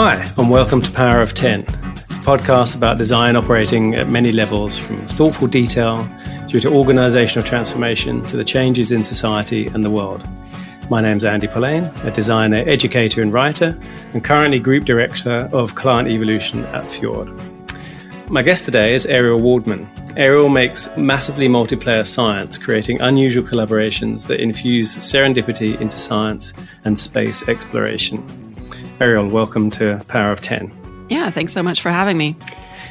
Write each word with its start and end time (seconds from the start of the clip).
Hi, 0.00 0.32
and 0.38 0.48
welcome 0.48 0.80
to 0.80 0.92
Power 0.92 1.20
of 1.20 1.34
10, 1.34 1.62
a 1.62 1.64
podcast 2.22 2.76
about 2.76 2.98
design 2.98 3.34
operating 3.34 3.96
at 3.96 4.08
many 4.08 4.30
levels 4.30 4.78
from 4.78 4.98
thoughtful 4.98 5.48
detail 5.48 6.08
through 6.46 6.60
to 6.60 6.72
organizational 6.72 7.44
transformation 7.44 8.24
to 8.26 8.36
the 8.36 8.44
changes 8.44 8.92
in 8.92 9.02
society 9.02 9.66
and 9.66 9.82
the 9.82 9.90
world. 9.90 10.24
My 10.88 11.00
name's 11.00 11.24
Andy 11.24 11.48
Polaine, 11.48 11.82
a 12.04 12.12
designer, 12.12 12.62
educator, 12.64 13.22
and 13.22 13.32
writer, 13.32 13.76
and 14.12 14.22
currently 14.22 14.60
Group 14.60 14.84
Director 14.84 15.50
of 15.52 15.74
Client 15.74 16.08
Evolution 16.08 16.64
at 16.66 16.86
Fjord. 16.86 17.28
My 18.30 18.42
guest 18.42 18.66
today 18.66 18.94
is 18.94 19.04
Ariel 19.04 19.40
Waldman. 19.40 19.88
Ariel 20.16 20.48
makes 20.48 20.96
massively 20.96 21.48
multiplayer 21.48 22.06
science, 22.06 22.56
creating 22.56 23.00
unusual 23.00 23.44
collaborations 23.44 24.28
that 24.28 24.38
infuse 24.38 24.94
serendipity 24.94 25.80
into 25.80 25.98
science 25.98 26.54
and 26.84 26.96
space 26.96 27.48
exploration. 27.48 28.47
Ariel, 29.00 29.28
welcome 29.28 29.70
to 29.70 30.04
Power 30.08 30.32
of 30.32 30.40
10. 30.40 31.06
Yeah, 31.08 31.30
thanks 31.30 31.52
so 31.52 31.62
much 31.62 31.80
for 31.80 31.90
having 31.90 32.18
me. 32.18 32.34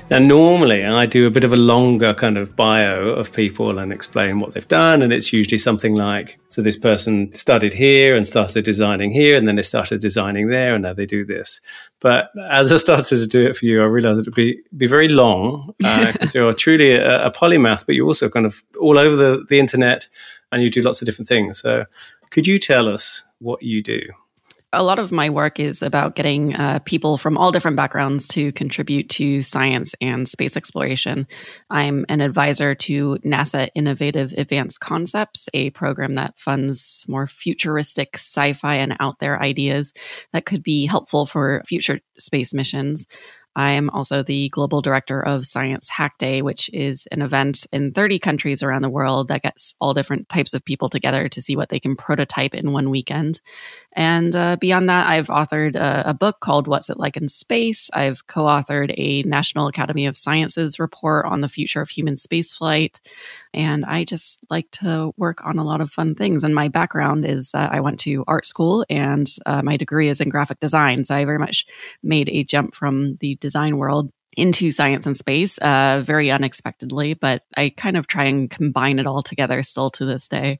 Now, 0.10 0.20
normally 0.20 0.86
I 0.86 1.06
do 1.06 1.28
a 1.28 1.30
bit 1.30 1.44
of 1.44 1.52
a 1.52 1.58
longer 1.58 2.14
kind 2.14 2.38
of 2.38 2.56
bio 2.56 3.10
of 3.10 3.34
people 3.34 3.78
and 3.78 3.92
explain 3.92 4.40
what 4.40 4.54
they've 4.54 4.68
done. 4.70 5.02
And 5.02 5.12
it's 5.12 5.34
usually 5.34 5.58
something 5.58 5.96
like 5.96 6.40
so 6.48 6.62
this 6.62 6.78
person 6.78 7.34
studied 7.34 7.74
here 7.74 8.16
and 8.16 8.26
started 8.26 8.64
designing 8.64 9.12
here, 9.12 9.36
and 9.36 9.50
then 9.50 9.58
they 9.58 9.64
started 9.64 10.00
designing 10.00 10.48
there, 10.48 10.76
and 10.76 10.84
now 10.84 10.94
they 10.94 11.06
do 11.06 11.26
this. 11.26 11.60
But 12.00 12.32
as 12.50 12.72
I 12.72 12.78
started 12.78 13.18
to 13.18 13.28
do 13.28 13.46
it 13.46 13.58
for 13.58 13.66
you, 13.66 13.82
I 13.82 13.86
realized 13.86 14.22
it 14.22 14.28
would 14.28 14.34
be, 14.36 14.62
be 14.78 14.88
very 14.88 15.10
long 15.10 15.76
because 15.78 16.34
uh, 16.34 16.40
you're 16.40 16.54
truly 16.54 16.94
a, 16.94 17.26
a 17.26 17.32
polymath, 17.32 17.86
but 17.86 17.96
you're 17.96 18.08
also 18.08 18.30
kind 18.30 18.46
of 18.46 18.64
all 18.80 18.98
over 18.98 19.18
the, 19.18 19.46
the 19.50 19.60
internet 19.60 20.08
and 20.54 20.64
you 20.64 20.70
do 20.70 20.82
lots 20.82 21.02
of 21.02 21.06
different 21.06 21.28
things. 21.28 21.60
So, 21.60 21.86
could 22.30 22.48
you 22.48 22.60
tell 22.60 22.88
us 22.88 23.24
what 23.40 23.62
you 23.62 23.84
do? 23.84 24.00
A 24.74 24.84
lot 24.84 25.00
of 25.00 25.14
my 25.14 25.30
work 25.30 25.60
is 25.60 25.82
about 25.82 26.16
getting 26.16 26.54
uh, 26.54 26.80
people 26.80 27.18
from 27.18 27.38
all 27.38 27.52
different 27.52 27.78
backgrounds 27.78 28.28
to 28.28 28.52
contribute 28.52 29.10
to 29.10 29.42
science 29.42 29.96
and 30.02 30.28
space 30.28 30.58
exploration. 30.58 31.26
I'm 31.70 32.06
an 32.10 32.20
advisor 32.20 32.76
to 32.76 33.18
NASA 33.26 33.70
Innovative 33.76 34.34
Advanced 34.38 34.82
Concepts, 34.82 35.48
a 35.54 35.70
program 35.70 36.14
that 36.14 36.38
funds 36.38 37.06
more 37.08 37.28
futuristic 37.28 38.16
sci 38.16 38.54
fi 38.54 38.76
and 38.76 38.98
out 39.00 39.20
there 39.20 39.42
ideas 39.42 39.94
that 40.34 40.46
could 40.46 40.64
be 40.64 40.86
helpful 40.86 41.26
for 41.26 41.62
future 41.66 42.02
space 42.18 42.54
missions. 42.54 43.08
I 43.58 43.72
am 43.72 43.90
also 43.90 44.22
the 44.22 44.50
global 44.50 44.84
director 44.84 45.20
of 45.20 45.48
Science 45.48 45.90
Hack 45.90 46.20
Day, 46.20 46.44
which 46.44 46.70
is 46.74 47.08
an 47.12 47.24
event 47.24 47.66
in 47.74 47.92
30 47.92 48.20
countries 48.20 48.62
around 48.62 48.84
the 48.84 48.90
world 48.90 49.30
that 49.30 49.42
gets 49.42 49.74
all 49.82 49.96
different 49.96 50.30
types 50.30 50.54
of 50.54 50.64
people 50.64 50.90
together 50.90 51.28
to 51.30 51.42
see 51.42 51.56
what 51.56 51.70
they 51.70 51.80
can 51.80 51.96
prototype 51.96 52.54
in 52.54 52.72
one 52.72 52.92
weekend. 52.92 53.42
And 53.98 54.36
uh, 54.36 54.58
beyond 54.58 54.90
that, 54.90 55.08
I've 55.08 55.26
authored 55.28 55.76
a, 55.76 56.12
a, 56.12 56.14
book 56.14 56.40
called 56.40 56.68
What's 56.68 56.92
It 56.92 57.00
Like 57.00 57.18
in 57.18 57.28
Space. 57.28 57.90
I've 57.96 58.28
co 58.28 58.44
authored 58.44 58.94
a 58.96 59.24
National 59.24 59.68
Academy 59.68 60.06
of 60.06 60.16
Sciences 60.16 60.80
report 60.80 61.26
on 61.26 61.42
the 61.42 61.50
future 61.50 61.82
of 61.82 61.90
human 61.90 62.14
spaceflight. 62.14 63.02
And 63.56 63.84
I 63.86 64.04
just 64.04 64.40
like 64.52 64.70
to 64.74 65.16
work 65.18 65.44
on 65.44 65.58
a 65.58 65.64
lot 65.64 65.82
of 65.82 65.90
fun 65.90 66.14
things. 66.14 66.44
And 66.44 66.54
my 66.54 66.68
background 66.68 67.26
is 67.26 67.52
that 67.54 67.74
I 67.74 67.80
went 67.80 68.00
to 68.02 68.24
art 68.28 68.46
school 68.46 68.86
and 68.88 69.28
uh, 69.48 69.64
my 69.64 69.78
degree 69.78 70.10
is 70.10 70.22
in 70.22 70.30
graphic 70.30 70.60
design. 70.60 71.04
So 71.04 71.16
I 71.16 71.26
very 71.26 71.40
much 71.40 71.66
made 72.04 72.30
a 72.30 72.44
jump 72.44 72.76
from 72.76 73.16
the 73.16 73.34
design 73.38 73.78
world 73.78 74.12
into 74.38 74.70
science 74.70 75.08
and 75.08 75.18
space 75.18 75.58
uh, 75.58 76.04
very 76.06 76.30
unexpectedly, 76.30 77.16
but 77.16 77.42
I 77.58 77.74
kind 77.76 77.98
of 77.98 78.06
try 78.06 78.26
and 78.26 78.48
combine 78.48 79.00
it 79.00 79.08
all 79.08 79.24
together 79.24 79.64
still 79.64 79.90
to 79.92 80.06
this 80.06 80.28
day. 80.28 80.60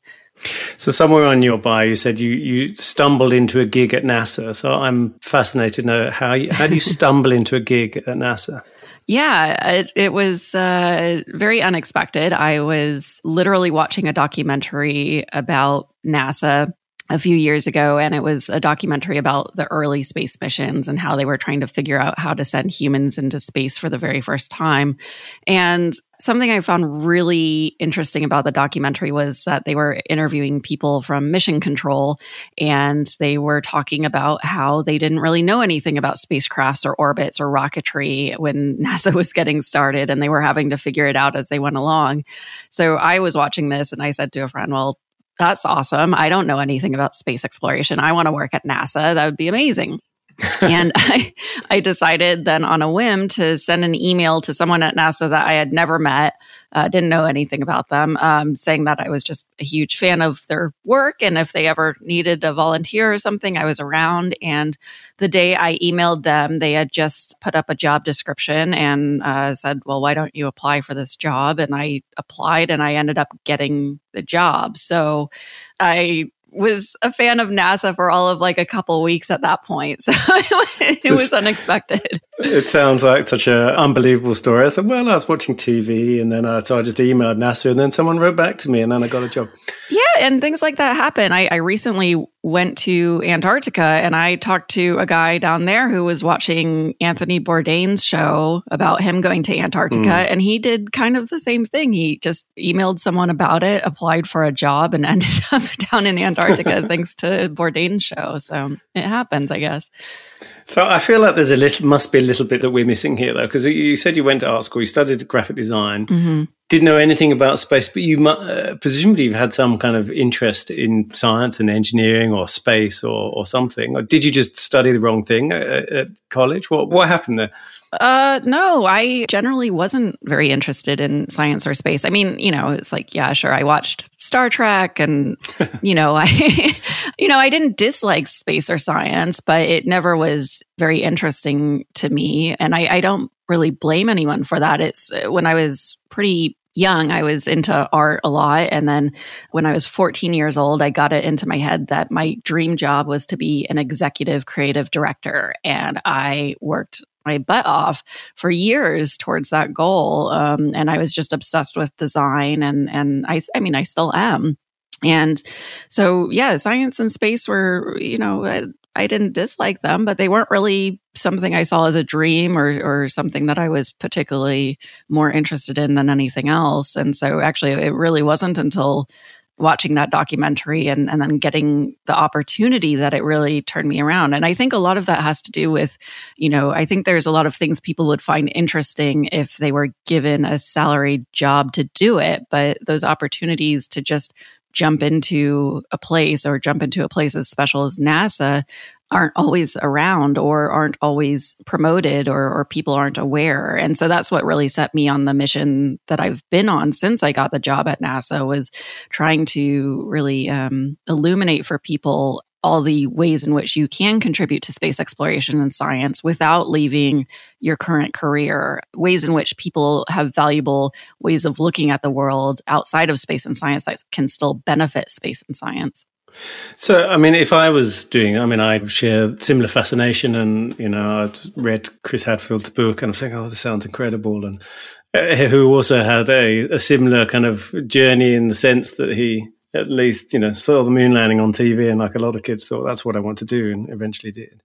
So 0.78 0.92
somewhere 0.92 1.26
on 1.26 1.42
your 1.42 1.58
bio, 1.58 1.86
you 1.86 1.96
said 1.96 2.20
you 2.20 2.32
you 2.32 2.68
stumbled 2.68 3.34
into 3.34 3.60
a 3.60 3.66
gig 3.66 3.94
at 3.94 4.04
NASA. 4.04 4.56
So 4.56 4.74
I'm 4.74 5.14
fascinated 5.22 5.84
to 5.84 5.88
know 5.88 6.12
how 6.12 6.34
you, 6.34 6.52
how 6.52 6.68
do 6.68 6.76
you 6.76 6.80
stumble 6.82 7.32
into 7.32 7.56
a 7.56 7.60
gig 7.60 7.98
at 7.98 8.06
NASA? 8.06 8.62
Yeah, 9.08 9.72
it, 9.72 9.92
it 9.96 10.12
was 10.12 10.54
uh, 10.54 11.22
very 11.28 11.62
unexpected. 11.62 12.34
I 12.34 12.60
was 12.60 13.22
literally 13.24 13.72
watching 13.72 14.08
a 14.10 14.14
documentary 14.14 15.26
about 15.32 15.88
NASA 16.06 16.74
a 17.10 17.20
few 17.20 17.36
years 17.36 17.68
ago, 17.68 17.98
and 17.98 18.14
it 18.14 18.24
was 18.24 18.50
a 18.50 18.60
documentary 18.60 19.18
about 19.18 19.56
the 19.56 19.70
early 19.72 20.04
space 20.04 20.40
missions 20.42 20.88
and 20.88 21.00
how 21.00 21.16
they 21.16 21.26
were 21.26 21.38
trying 21.38 21.62
to 21.62 21.68
figure 21.68 22.00
out 22.00 22.20
how 22.20 22.34
to 22.34 22.44
send 22.44 22.70
humans 22.70 23.18
into 23.18 23.40
space 23.40 23.78
for 23.78 23.90
the 23.90 23.98
very 23.98 24.22
first 24.22 24.52
time. 24.52 24.98
And 25.46 25.94
something 26.20 26.50
I 26.50 26.62
found 26.62 27.06
really 27.06 27.76
interesting 27.80 28.24
about 28.24 28.44
the 28.44 28.52
documentary 28.52 29.12
was 29.12 29.44
that 29.44 29.66
they 29.66 29.76
were 29.76 30.02
interviewing 30.10 30.62
people 30.62 31.02
from 31.02 31.32
mission 31.32 31.60
control 31.60 32.20
and 32.58 33.08
they 33.20 33.38
were 33.38 33.62
talking 33.62 34.04
about 34.04 34.44
how 34.44 34.82
they 34.82 34.98
didn't 34.98 35.20
really 35.20 35.44
know 35.44 35.62
anything 35.62 35.98
about 35.98 36.18
spacecrafts 36.18 36.86
or 36.86 36.96
orbits 36.96 37.40
or 37.40 37.48
rocketry 37.48 38.38
when 38.38 38.78
NASA 38.82 39.14
was 39.14 39.34
getting 39.34 39.62
started 39.62 40.10
and 40.10 40.22
they 40.22 40.30
were 40.30 40.42
having 40.42 40.72
to 40.72 40.78
figure 40.78 41.08
it 41.08 41.16
out 41.16 41.36
as 41.36 41.50
they 41.50 41.60
went 41.60 41.78
along. 41.78 42.24
So 42.70 42.96
I 42.96 43.20
was 43.20 43.38
watching 43.38 43.70
this 43.70 43.94
and 43.94 44.02
I 44.02 44.12
said 44.12 44.32
to 44.34 44.42
a 44.42 44.48
friend, 44.48 44.72
well, 44.72 45.00
that's 45.38 45.66
awesome. 45.66 46.14
I 46.14 46.30
don't 46.30 46.48
know 46.48 46.60
anything 46.60 46.96
about 46.96 47.14
space 47.14 47.46
exploration. 47.46 48.00
I 48.00 48.12
want 48.14 48.28
to 48.28 48.32
work 48.32 48.54
at 48.54 48.64
NASA. 48.64 49.14
That 49.14 49.26
would 49.26 49.38
be 49.38 49.48
amazing. 49.48 50.00
and 50.62 50.92
I, 50.96 51.34
I 51.70 51.80
decided 51.80 52.46
then 52.46 52.64
on 52.64 52.82
a 52.82 52.92
whim 52.92 53.28
to 53.30 53.58
send 53.58 53.84
an 53.84 53.96
email 53.96 54.42
to 54.42 54.54
someone 54.54 54.84
at 54.84 54.96
NASA 54.96 55.30
that 55.30 55.48
I 55.48 55.54
had 55.54 55.74
never 55.74 55.98
met, 56.00 56.34
uh, 56.72 56.88
didn't 56.88 57.10
know 57.10 57.26
anything 57.26 57.62
about 57.62 57.90
them, 57.90 58.18
um, 58.18 58.56
saying 58.56 58.84
that 58.84 59.00
I 59.00 59.10
was 59.10 59.24
just 59.24 59.48
a 59.60 59.64
huge 59.64 59.98
fan 59.98 60.22
of 60.22 60.46
their 60.48 60.74
work. 60.86 61.22
And 61.22 61.38
if 61.38 61.54
they 61.54 61.68
ever 61.68 61.96
needed 62.02 62.44
a 62.44 62.54
volunteer 62.54 63.12
or 63.12 63.18
something, 63.18 63.58
I 63.58 63.66
was 63.66 63.80
around. 63.80 64.36
And 64.42 64.78
the 65.18 65.28
day 65.28 65.56
I 65.56 65.78
emailed 65.80 66.24
them, 66.24 66.60
they 66.60 66.74
had 66.74 66.92
just 66.92 67.36
put 67.42 67.56
up 67.56 67.70
a 67.70 67.76
job 67.76 68.04
description 68.04 68.74
and 68.74 69.24
uh, 69.24 69.56
said, 69.56 69.82
Well, 69.86 70.02
why 70.02 70.14
don't 70.14 70.36
you 70.36 70.48
apply 70.48 70.82
for 70.82 70.94
this 70.94 71.16
job? 71.16 71.60
And 71.60 71.74
I 71.74 72.02
applied 72.18 72.70
and 72.70 72.84
I 72.84 72.96
ended 72.96 73.18
up 73.18 73.30
getting 73.44 74.00
the 74.14 74.22
job. 74.22 74.78
So 74.78 75.30
I 75.80 76.26
was 76.58 76.96
a 77.02 77.12
fan 77.12 77.40
of 77.40 77.50
NASA 77.50 77.96
for 77.96 78.10
all 78.10 78.30
of 78.30 78.40
like 78.40 78.58
a 78.58 78.66
couple 78.66 79.02
weeks 79.04 79.32
at 79.32 79.42
that 79.42 79.64
point. 79.64 80.04
So 80.08 80.14
it 81.04 81.12
was 81.12 81.34
unexpected. 81.34 82.22
It 82.40 82.70
sounds 82.70 83.04
like 83.04 83.28
such 83.28 83.48
an 83.48 83.54
unbelievable 83.54 84.36
story. 84.36 84.66
I 84.66 84.70
said, 84.70 84.86
well, 84.86 85.10
I 85.10 85.16
was 85.16 85.28
watching 85.28 85.56
TV 85.56 86.22
and 86.22 86.32
then 86.32 86.46
I, 86.46 86.60
so 86.60 86.80
I 86.80 86.82
just 86.82 86.98
emailed 86.98 87.38
NASA 87.38 87.72
and 87.72 87.80
then 87.80 87.92
someone 87.92 88.20
wrote 88.20 88.38
back 88.38 88.58
to 88.60 88.72
me 88.72 88.82
and 88.82 88.92
then 88.92 89.04
I 89.04 89.08
got 89.08 89.24
a 89.24 89.30
job. 89.30 89.50
Yeah. 89.90 90.02
And 90.20 90.40
things 90.40 90.62
like 90.62 90.78
that 90.78 90.96
happen. 90.96 91.32
I, 91.32 91.48
I 91.48 91.56
recently 91.56 92.16
went 92.48 92.78
to 92.78 93.22
Antarctica 93.26 93.82
and 93.82 94.16
I 94.16 94.38
talked 94.38 94.72
to 94.72 94.98
a 95.00 95.06
guy 95.06 95.38
down 95.38 95.66
there 95.66 95.90
who 95.90 96.06
was 96.06 96.24
watching 96.24 96.96
Anthony 97.02 97.42
Bourdain's 97.42 98.06
show 98.06 98.64
about 98.72 99.02
him 99.02 99.20
going 99.20 99.44
to 99.44 99.58
Antarctica. 99.58 100.08
Mm. 100.08 100.32
And 100.32 100.42
he 100.42 100.58
did 100.58 100.94
kind 100.94 101.18
of 101.18 101.28
the 101.28 101.42
same 101.42 101.66
thing. 101.66 101.92
He 101.92 102.20
just 102.20 102.46
emailed 102.58 103.00
someone 103.00 103.30
about 103.30 103.64
it, 103.64 103.84
applied 103.84 104.30
for 104.30 104.46
a 104.46 104.52
job, 104.54 104.94
and 104.94 105.06
ended 105.18 105.44
up 105.52 105.64
down 105.92 106.08
in 106.08 106.18
Antarctica 106.18 106.82
thanks 106.88 107.16
to 107.16 107.50
Bourdain's 107.50 108.04
show. 108.04 108.38
So 108.38 108.78
it 108.96 109.04
happens, 109.04 109.52
I 109.52 109.60
guess. 109.60 109.92
So 110.68 110.88
I 110.88 111.00
feel 111.00 111.20
like 111.20 111.36
there's 111.36 111.52
a 111.52 111.58
little, 111.58 111.86
must 111.86 112.14
be 112.14 112.20
a 112.20 112.22
little 112.22 112.46
bit 112.46 112.62
that 112.62 112.72
we're 112.72 112.86
missing 112.86 113.18
here, 113.18 113.34
though, 113.34 113.48
because 113.48 113.66
you 113.66 113.98
said 113.98 114.16
you 114.16 114.24
went 114.24 114.42
to 114.42 114.48
art 114.48 114.64
school, 114.64 114.82
you 114.82 114.86
studied 114.86 115.28
graphic 115.28 115.58
design, 115.58 116.08
mm-hmm. 116.08 116.44
Didn't 116.70 116.86
know 116.86 116.98
anything 116.98 117.32
about 117.32 117.60
space, 117.60 117.88
but 117.88 118.02
you 118.02 118.28
uh, 118.28 118.76
presumably 118.76 119.24
you've 119.24 119.34
had 119.34 119.54
some 119.54 119.78
kind 119.78 119.96
of 119.96 120.12
interest 120.12 120.70
in 120.70 121.10
science 121.14 121.60
and 121.60 121.70
engineering 121.70 122.34
or 122.34 122.48
space 122.48 123.04
or, 123.04 123.32
or 123.34 123.46
something. 123.46 123.96
Or 123.96 124.02
did 124.02 124.26
you 124.26 124.32
just 124.32 124.58
study 124.58 124.92
the 124.92 125.00
wrong 125.00 125.24
thing 125.24 125.52
at, 125.52 125.90
at 125.90 126.08
college? 126.30 126.70
What 126.70 126.90
what 126.90 127.08
happened 127.08 127.40
there? 127.40 127.52
Uh, 127.94 128.42
no, 128.44 128.86
I 128.86 129.26
generally 129.28 129.72
wasn't 129.72 130.18
very 130.24 130.50
interested 130.50 131.00
in 131.00 131.30
science 131.30 131.66
or 131.66 131.74
space. 131.74 132.04
I 132.04 132.10
mean, 132.10 132.38
you 132.38 132.52
know, 132.52 132.70
it's 132.70 132.92
like, 132.92 133.16
yeah, 133.16 133.32
sure. 133.34 133.54
I 133.54 133.64
watched 133.64 134.10
Star 134.22 134.50
Trek 134.50 135.00
and, 135.00 135.38
you 135.82 135.96
know, 135.96 136.14
I, 136.16 136.26
you 137.18 137.28
know, 137.28 137.38
I 137.38 137.50
didn't 137.50 137.78
dislike 137.78 138.28
space 138.28 138.70
or 138.70 138.78
science, 138.78 139.40
but 139.40 139.62
it 139.62 139.88
never 139.88 140.18
was 140.18 140.62
very 140.78 141.02
interesting 141.02 141.86
to 141.96 142.10
me. 142.10 142.56
And 142.60 142.76
I, 142.76 142.98
I 142.98 143.02
don't 143.02 143.32
really 143.48 143.72
blame 143.72 144.10
anyone 144.10 144.44
for 144.44 144.60
that. 144.60 144.82
It's 144.82 145.12
uh, 145.12 145.32
when 145.32 145.46
I 145.46 145.54
was 145.54 145.98
pretty 146.10 146.58
young, 146.78 147.12
I 147.12 147.24
was 147.24 147.48
into 147.48 147.90
art 147.92 148.22
a 148.24 148.30
lot. 148.30 148.70
And 148.72 148.88
then 148.88 149.14
when 149.52 149.66
I 149.66 149.74
was 149.74 149.88
14 149.88 150.34
years 150.34 150.58
old, 150.58 150.82
I 150.82 150.92
got 150.92 151.12
it 151.12 151.26
into 151.26 151.48
my 151.48 151.58
head 151.58 151.88
that 151.88 152.12
my 152.12 152.36
dream 152.44 152.78
job 152.78 153.08
was 153.08 153.26
to 153.28 153.38
be 153.38 153.66
an 153.70 153.78
executive 153.78 154.46
creative 154.46 154.92
director. 154.92 155.56
And 155.64 156.00
I 156.06 156.56
worked 156.62 157.04
my 157.26 157.40
butt 157.40 157.66
off 157.66 158.04
for 158.36 158.50
years 158.50 159.18
towards 159.18 159.50
that 159.50 159.74
goal. 159.74 160.30
Um, 160.30 160.74
and 160.74 160.90
I 160.90 160.98
was 160.98 161.14
just 161.14 161.34
obsessed 161.34 161.76
with 161.76 161.96
design 161.98 162.64
and, 162.64 162.90
and 162.90 163.26
I, 163.28 163.42
I 163.54 163.60
mean, 163.60 163.76
I 163.76 163.84
still 163.84 164.14
am. 164.16 164.58
And 165.04 165.42
so, 165.90 166.32
yeah, 166.32 166.56
science 166.58 167.00
and 167.00 167.12
space 167.12 167.48
were, 167.48 167.98
you 168.00 168.18
know, 168.18 168.72
I, 168.98 169.08
didn't 169.08 169.34
dislike 169.34 169.82
them, 169.82 170.06
but 170.06 170.18
they 170.18 170.30
weren't 170.30 170.52
really 170.52 171.00
something 171.16 171.56
I 171.56 171.64
saw 171.64 171.88
as 171.88 171.96
a 171.96 172.04
dream 172.04 172.58
or, 172.58 172.82
or 172.84 173.10
something 173.10 173.48
that 173.48 173.60
I 173.60 173.70
was 173.70 173.94
particularly 173.94 174.80
more 175.10 175.32
interested 175.32 175.78
in 175.78 175.94
than 175.94 176.10
anything 176.10 176.50
else. 176.50 176.96
And 176.96 177.16
so, 177.16 177.40
actually, 177.40 177.72
it 177.72 177.94
really 177.94 178.22
wasn't 178.22 178.58
until 178.58 179.08
watching 179.60 179.96
that 179.96 180.12
documentary 180.12 180.88
and, 180.88 181.10
and 181.10 181.20
then 181.22 181.40
getting 181.40 181.96
the 182.06 182.16
opportunity 182.16 182.96
that 182.96 183.14
it 183.14 183.24
really 183.24 183.62
turned 183.62 183.90
me 183.90 184.00
around. 184.00 184.34
And 184.34 184.46
I 184.46 184.54
think 184.54 184.72
a 184.72 184.78
lot 184.78 184.98
of 184.98 185.08
that 185.08 185.24
has 185.24 185.42
to 185.44 185.52
do 185.52 185.72
with, 185.72 185.98
you 186.36 186.50
know, 186.50 186.72
I 186.72 186.86
think 186.86 187.06
there's 187.06 187.26
a 187.26 187.32
lot 187.32 187.48
of 187.48 187.56
things 187.56 187.80
people 187.80 188.08
would 188.08 188.22
find 188.22 188.52
interesting 188.54 189.26
if 189.26 189.58
they 189.58 189.72
were 189.72 189.90
given 190.06 190.46
a 190.46 190.60
salaried 190.60 191.26
job 191.34 191.72
to 191.74 191.86
do 191.96 192.20
it. 192.20 192.44
But 192.52 192.78
those 192.86 193.04
opportunities 193.04 193.88
to 193.90 194.02
just 194.02 194.36
jump 194.78 195.02
into 195.02 195.82
a 195.92 195.98
place 195.98 196.46
or 196.46 196.60
jump 196.60 196.84
into 196.84 197.04
a 197.04 197.10
place 197.10 197.36
as 197.36 197.50
special 197.50 197.84
as 197.84 197.98
NASA 197.98 198.64
aren't 199.10 199.34
always 199.36 199.76
around 199.78 200.38
or 200.38 200.70
aren't 200.70 200.98
always 201.02 201.56
promoted 201.66 202.28
or, 202.28 202.54
or 202.54 202.66
people 202.66 202.94
aren't 202.94 203.18
aware. 203.18 203.76
And 203.76 203.98
so 203.98 204.08
that's 204.08 204.30
what 204.30 204.46
really 204.46 204.68
set 204.68 204.94
me 204.94 205.08
on 205.08 205.26
the 205.26 205.34
mission 205.34 206.00
that 206.08 206.20
I've 206.20 206.48
been 206.52 206.70
on 206.70 206.92
since 206.92 207.24
I 207.24 207.32
got 207.32 207.50
the 207.50 207.58
job 207.58 207.88
at 207.88 208.02
NASA 208.02 208.46
was 208.46 208.70
trying 209.10 209.46
to 209.48 210.04
really 210.06 210.48
um, 210.48 210.98
illuminate 211.08 211.66
for 211.66 211.80
people 211.80 212.44
all 212.68 212.82
the 212.82 213.08
ways 213.08 213.48
in 213.48 213.54
which 213.54 213.78
you 213.78 213.88
can 213.88 214.20
contribute 214.20 214.62
to 214.62 214.74
space 214.74 215.00
exploration 215.00 215.62
and 215.62 215.72
science 215.72 216.22
without 216.22 216.70
leaving 216.70 217.26
your 217.62 217.78
current 217.78 218.14
career, 218.14 218.82
ways 218.94 219.24
in 219.24 219.32
which 219.34 219.56
people 219.56 220.06
have 220.10 220.36
valuable 220.36 220.94
ways 221.22 221.46
of 221.46 221.62
looking 221.62 221.92
at 221.92 222.02
the 222.02 222.10
world 222.10 222.60
outside 222.68 223.10
of 223.10 223.22
space 223.22 223.46
and 223.46 223.56
science 223.56 223.86
that 223.86 224.04
can 224.12 224.28
still 224.28 224.54
benefit 224.54 225.10
space 225.10 225.42
and 225.48 225.56
science. 225.56 226.06
So, 226.76 227.08
I 227.08 227.16
mean, 227.16 227.36
if 227.36 227.54
I 227.54 227.70
was 227.70 228.04
doing, 228.04 228.38
I 228.38 228.46
mean, 228.46 228.60
I 228.60 228.86
share 228.88 229.40
similar 229.40 229.70
fascination, 229.70 230.36
and 230.36 230.78
you 230.78 230.90
know, 230.90 231.24
I'd 231.24 231.40
read 231.56 231.88
Chris 232.04 232.26
Hadfield's 232.26 232.70
book, 232.70 233.02
and 233.02 233.12
I'm 233.12 233.14
saying, 233.14 233.34
oh, 233.34 233.48
this 233.48 233.62
sounds 233.62 233.86
incredible, 233.86 234.46
and 234.46 234.62
uh, 235.14 235.36
who 235.36 235.74
also 235.74 236.04
had 236.04 236.30
a, 236.30 236.64
a 236.76 236.80
similar 236.80 237.26
kind 237.26 237.46
of 237.46 237.74
journey 237.88 238.34
in 238.34 238.50
the 238.50 238.56
sense 238.56 238.98
that 238.98 239.16
he 239.16 239.48
at 239.78 239.88
least 239.88 240.34
you 240.34 240.40
know 240.40 240.54
saw 240.54 240.84
the 240.84 240.92
moon 240.92 241.14
landing 241.14 241.40
on 241.40 241.54
TV, 241.54 241.90
and 241.90 242.00
like 242.00 242.16
a 242.16 242.20
lot 242.20 242.36
of 242.36 242.44
kids 242.44 242.66
thought 242.66 242.84
that's 242.84 243.06
what 243.06 243.16
I 243.16 243.20
want 243.20 243.38
to 243.40 243.46
do, 243.46 243.72
and 243.72 243.90
eventually 243.90 244.32
did. 244.32 244.62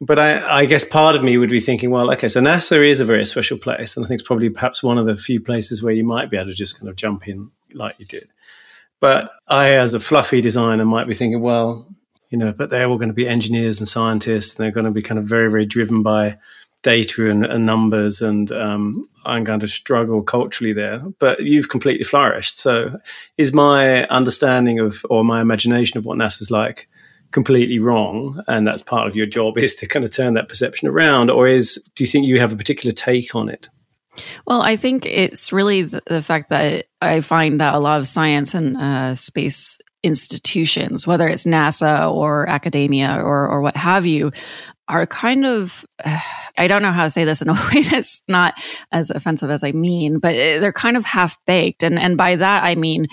But 0.00 0.18
I, 0.18 0.60
I 0.60 0.64
guess 0.64 0.84
part 0.84 1.14
of 1.14 1.22
me 1.22 1.36
would 1.36 1.50
be 1.50 1.60
thinking, 1.60 1.90
well, 1.90 2.10
okay, 2.12 2.28
so 2.28 2.40
NASA 2.40 2.82
is 2.88 3.00
a 3.00 3.04
very 3.04 3.24
special 3.26 3.58
place, 3.58 3.96
and 3.96 4.04
I 4.04 4.08
think 4.08 4.20
it's 4.20 4.26
probably 4.26 4.48
perhaps 4.48 4.82
one 4.82 4.96
of 4.96 5.06
the 5.06 5.14
few 5.14 5.40
places 5.40 5.82
where 5.82 5.92
you 5.92 6.04
might 6.04 6.30
be 6.30 6.38
able 6.38 6.50
to 6.50 6.54
just 6.54 6.78
kind 6.78 6.88
of 6.88 6.96
jump 6.96 7.28
in 7.28 7.50
like 7.74 7.96
you 7.98 8.06
did. 8.06 8.24
But 8.98 9.30
I, 9.46 9.72
as 9.72 9.92
a 9.92 10.00
fluffy 10.00 10.40
designer, 10.40 10.84
might 10.86 11.06
be 11.06 11.14
thinking, 11.14 11.40
well, 11.40 11.86
you 12.30 12.38
know, 12.38 12.52
but 12.52 12.70
they're 12.70 12.88
all 12.88 12.96
going 12.96 13.08
to 13.08 13.14
be 13.14 13.28
engineers 13.28 13.78
and 13.78 13.88
scientists, 13.88 14.56
and 14.58 14.64
they're 14.64 14.72
going 14.72 14.86
to 14.86 14.92
be 14.92 15.02
kind 15.02 15.18
of 15.18 15.24
very, 15.24 15.50
very 15.50 15.66
driven 15.66 16.02
by 16.02 16.38
data 16.82 17.30
and, 17.30 17.44
and 17.44 17.66
numbers, 17.66 18.20
and 18.20 18.50
um, 18.52 19.04
I'm 19.24 19.44
going 19.44 19.60
to 19.60 19.68
struggle 19.68 20.22
culturally 20.22 20.72
there. 20.72 21.00
But 21.18 21.40
you've 21.40 21.68
completely 21.68 22.04
flourished. 22.04 22.58
So, 22.58 22.98
is 23.36 23.52
my 23.52 24.04
understanding 24.06 24.78
of 24.78 25.04
or 25.10 25.24
my 25.24 25.40
imagination 25.40 25.98
of 25.98 26.04
what 26.04 26.18
NASA's 26.18 26.50
like 26.50 26.88
completely 27.32 27.78
wrong, 27.78 28.42
and 28.48 28.66
that's 28.66 28.82
part 28.82 29.06
of 29.06 29.16
your 29.16 29.26
job 29.26 29.58
is 29.58 29.74
to 29.76 29.86
kind 29.86 30.04
of 30.04 30.12
turn 30.12 30.34
that 30.34 30.48
perception 30.48 30.88
around, 30.88 31.30
or 31.30 31.46
is 31.46 31.82
do 31.94 32.04
you 32.04 32.08
think 32.08 32.26
you 32.26 32.40
have 32.40 32.52
a 32.52 32.56
particular 32.56 32.92
take 32.92 33.34
on 33.34 33.48
it? 33.48 33.68
Well, 34.46 34.62
I 34.62 34.76
think 34.76 35.06
it's 35.06 35.52
really 35.52 35.82
the, 35.82 36.02
the, 36.06 36.20
fact 36.20 36.48
that 36.48 36.86
I 37.00 37.20
find 37.20 37.60
that 37.60 37.74
a 37.74 37.78
lot 37.78 38.00
of 38.00 38.08
science 38.08 38.54
and 38.54 38.76
uh, 38.76 39.14
space 39.14 39.78
institutions, 40.02 41.06
whether 41.06 41.28
it's 41.28 41.44
NASA 41.44 42.10
or 42.12 42.48
academia 42.48 43.20
or, 43.22 43.48
or 43.48 43.60
what 43.60 43.76
have 43.76 44.06
you, 44.06 44.32
are 44.90 45.06
kind 45.06 45.46
of, 45.46 45.84
I 46.58 46.66
don't 46.66 46.82
know 46.82 46.92
how 46.92 47.04
to 47.04 47.10
say 47.10 47.24
this 47.24 47.40
in 47.40 47.48
a 47.48 47.52
way 47.74 47.82
that's 47.82 48.22
not 48.28 48.54
as 48.92 49.10
offensive 49.10 49.50
as 49.50 49.62
I 49.62 49.72
mean, 49.72 50.18
but 50.18 50.34
eh, 50.34 50.58
they're 50.58 50.72
kind 50.72 50.96
of 50.96 51.04
half 51.04 51.36
baked. 51.46 51.82
And, 51.82 51.98
and 51.98 52.16
by 52.16 52.36
that, 52.36 52.64
I 52.64 52.74
mean, 52.74 53.06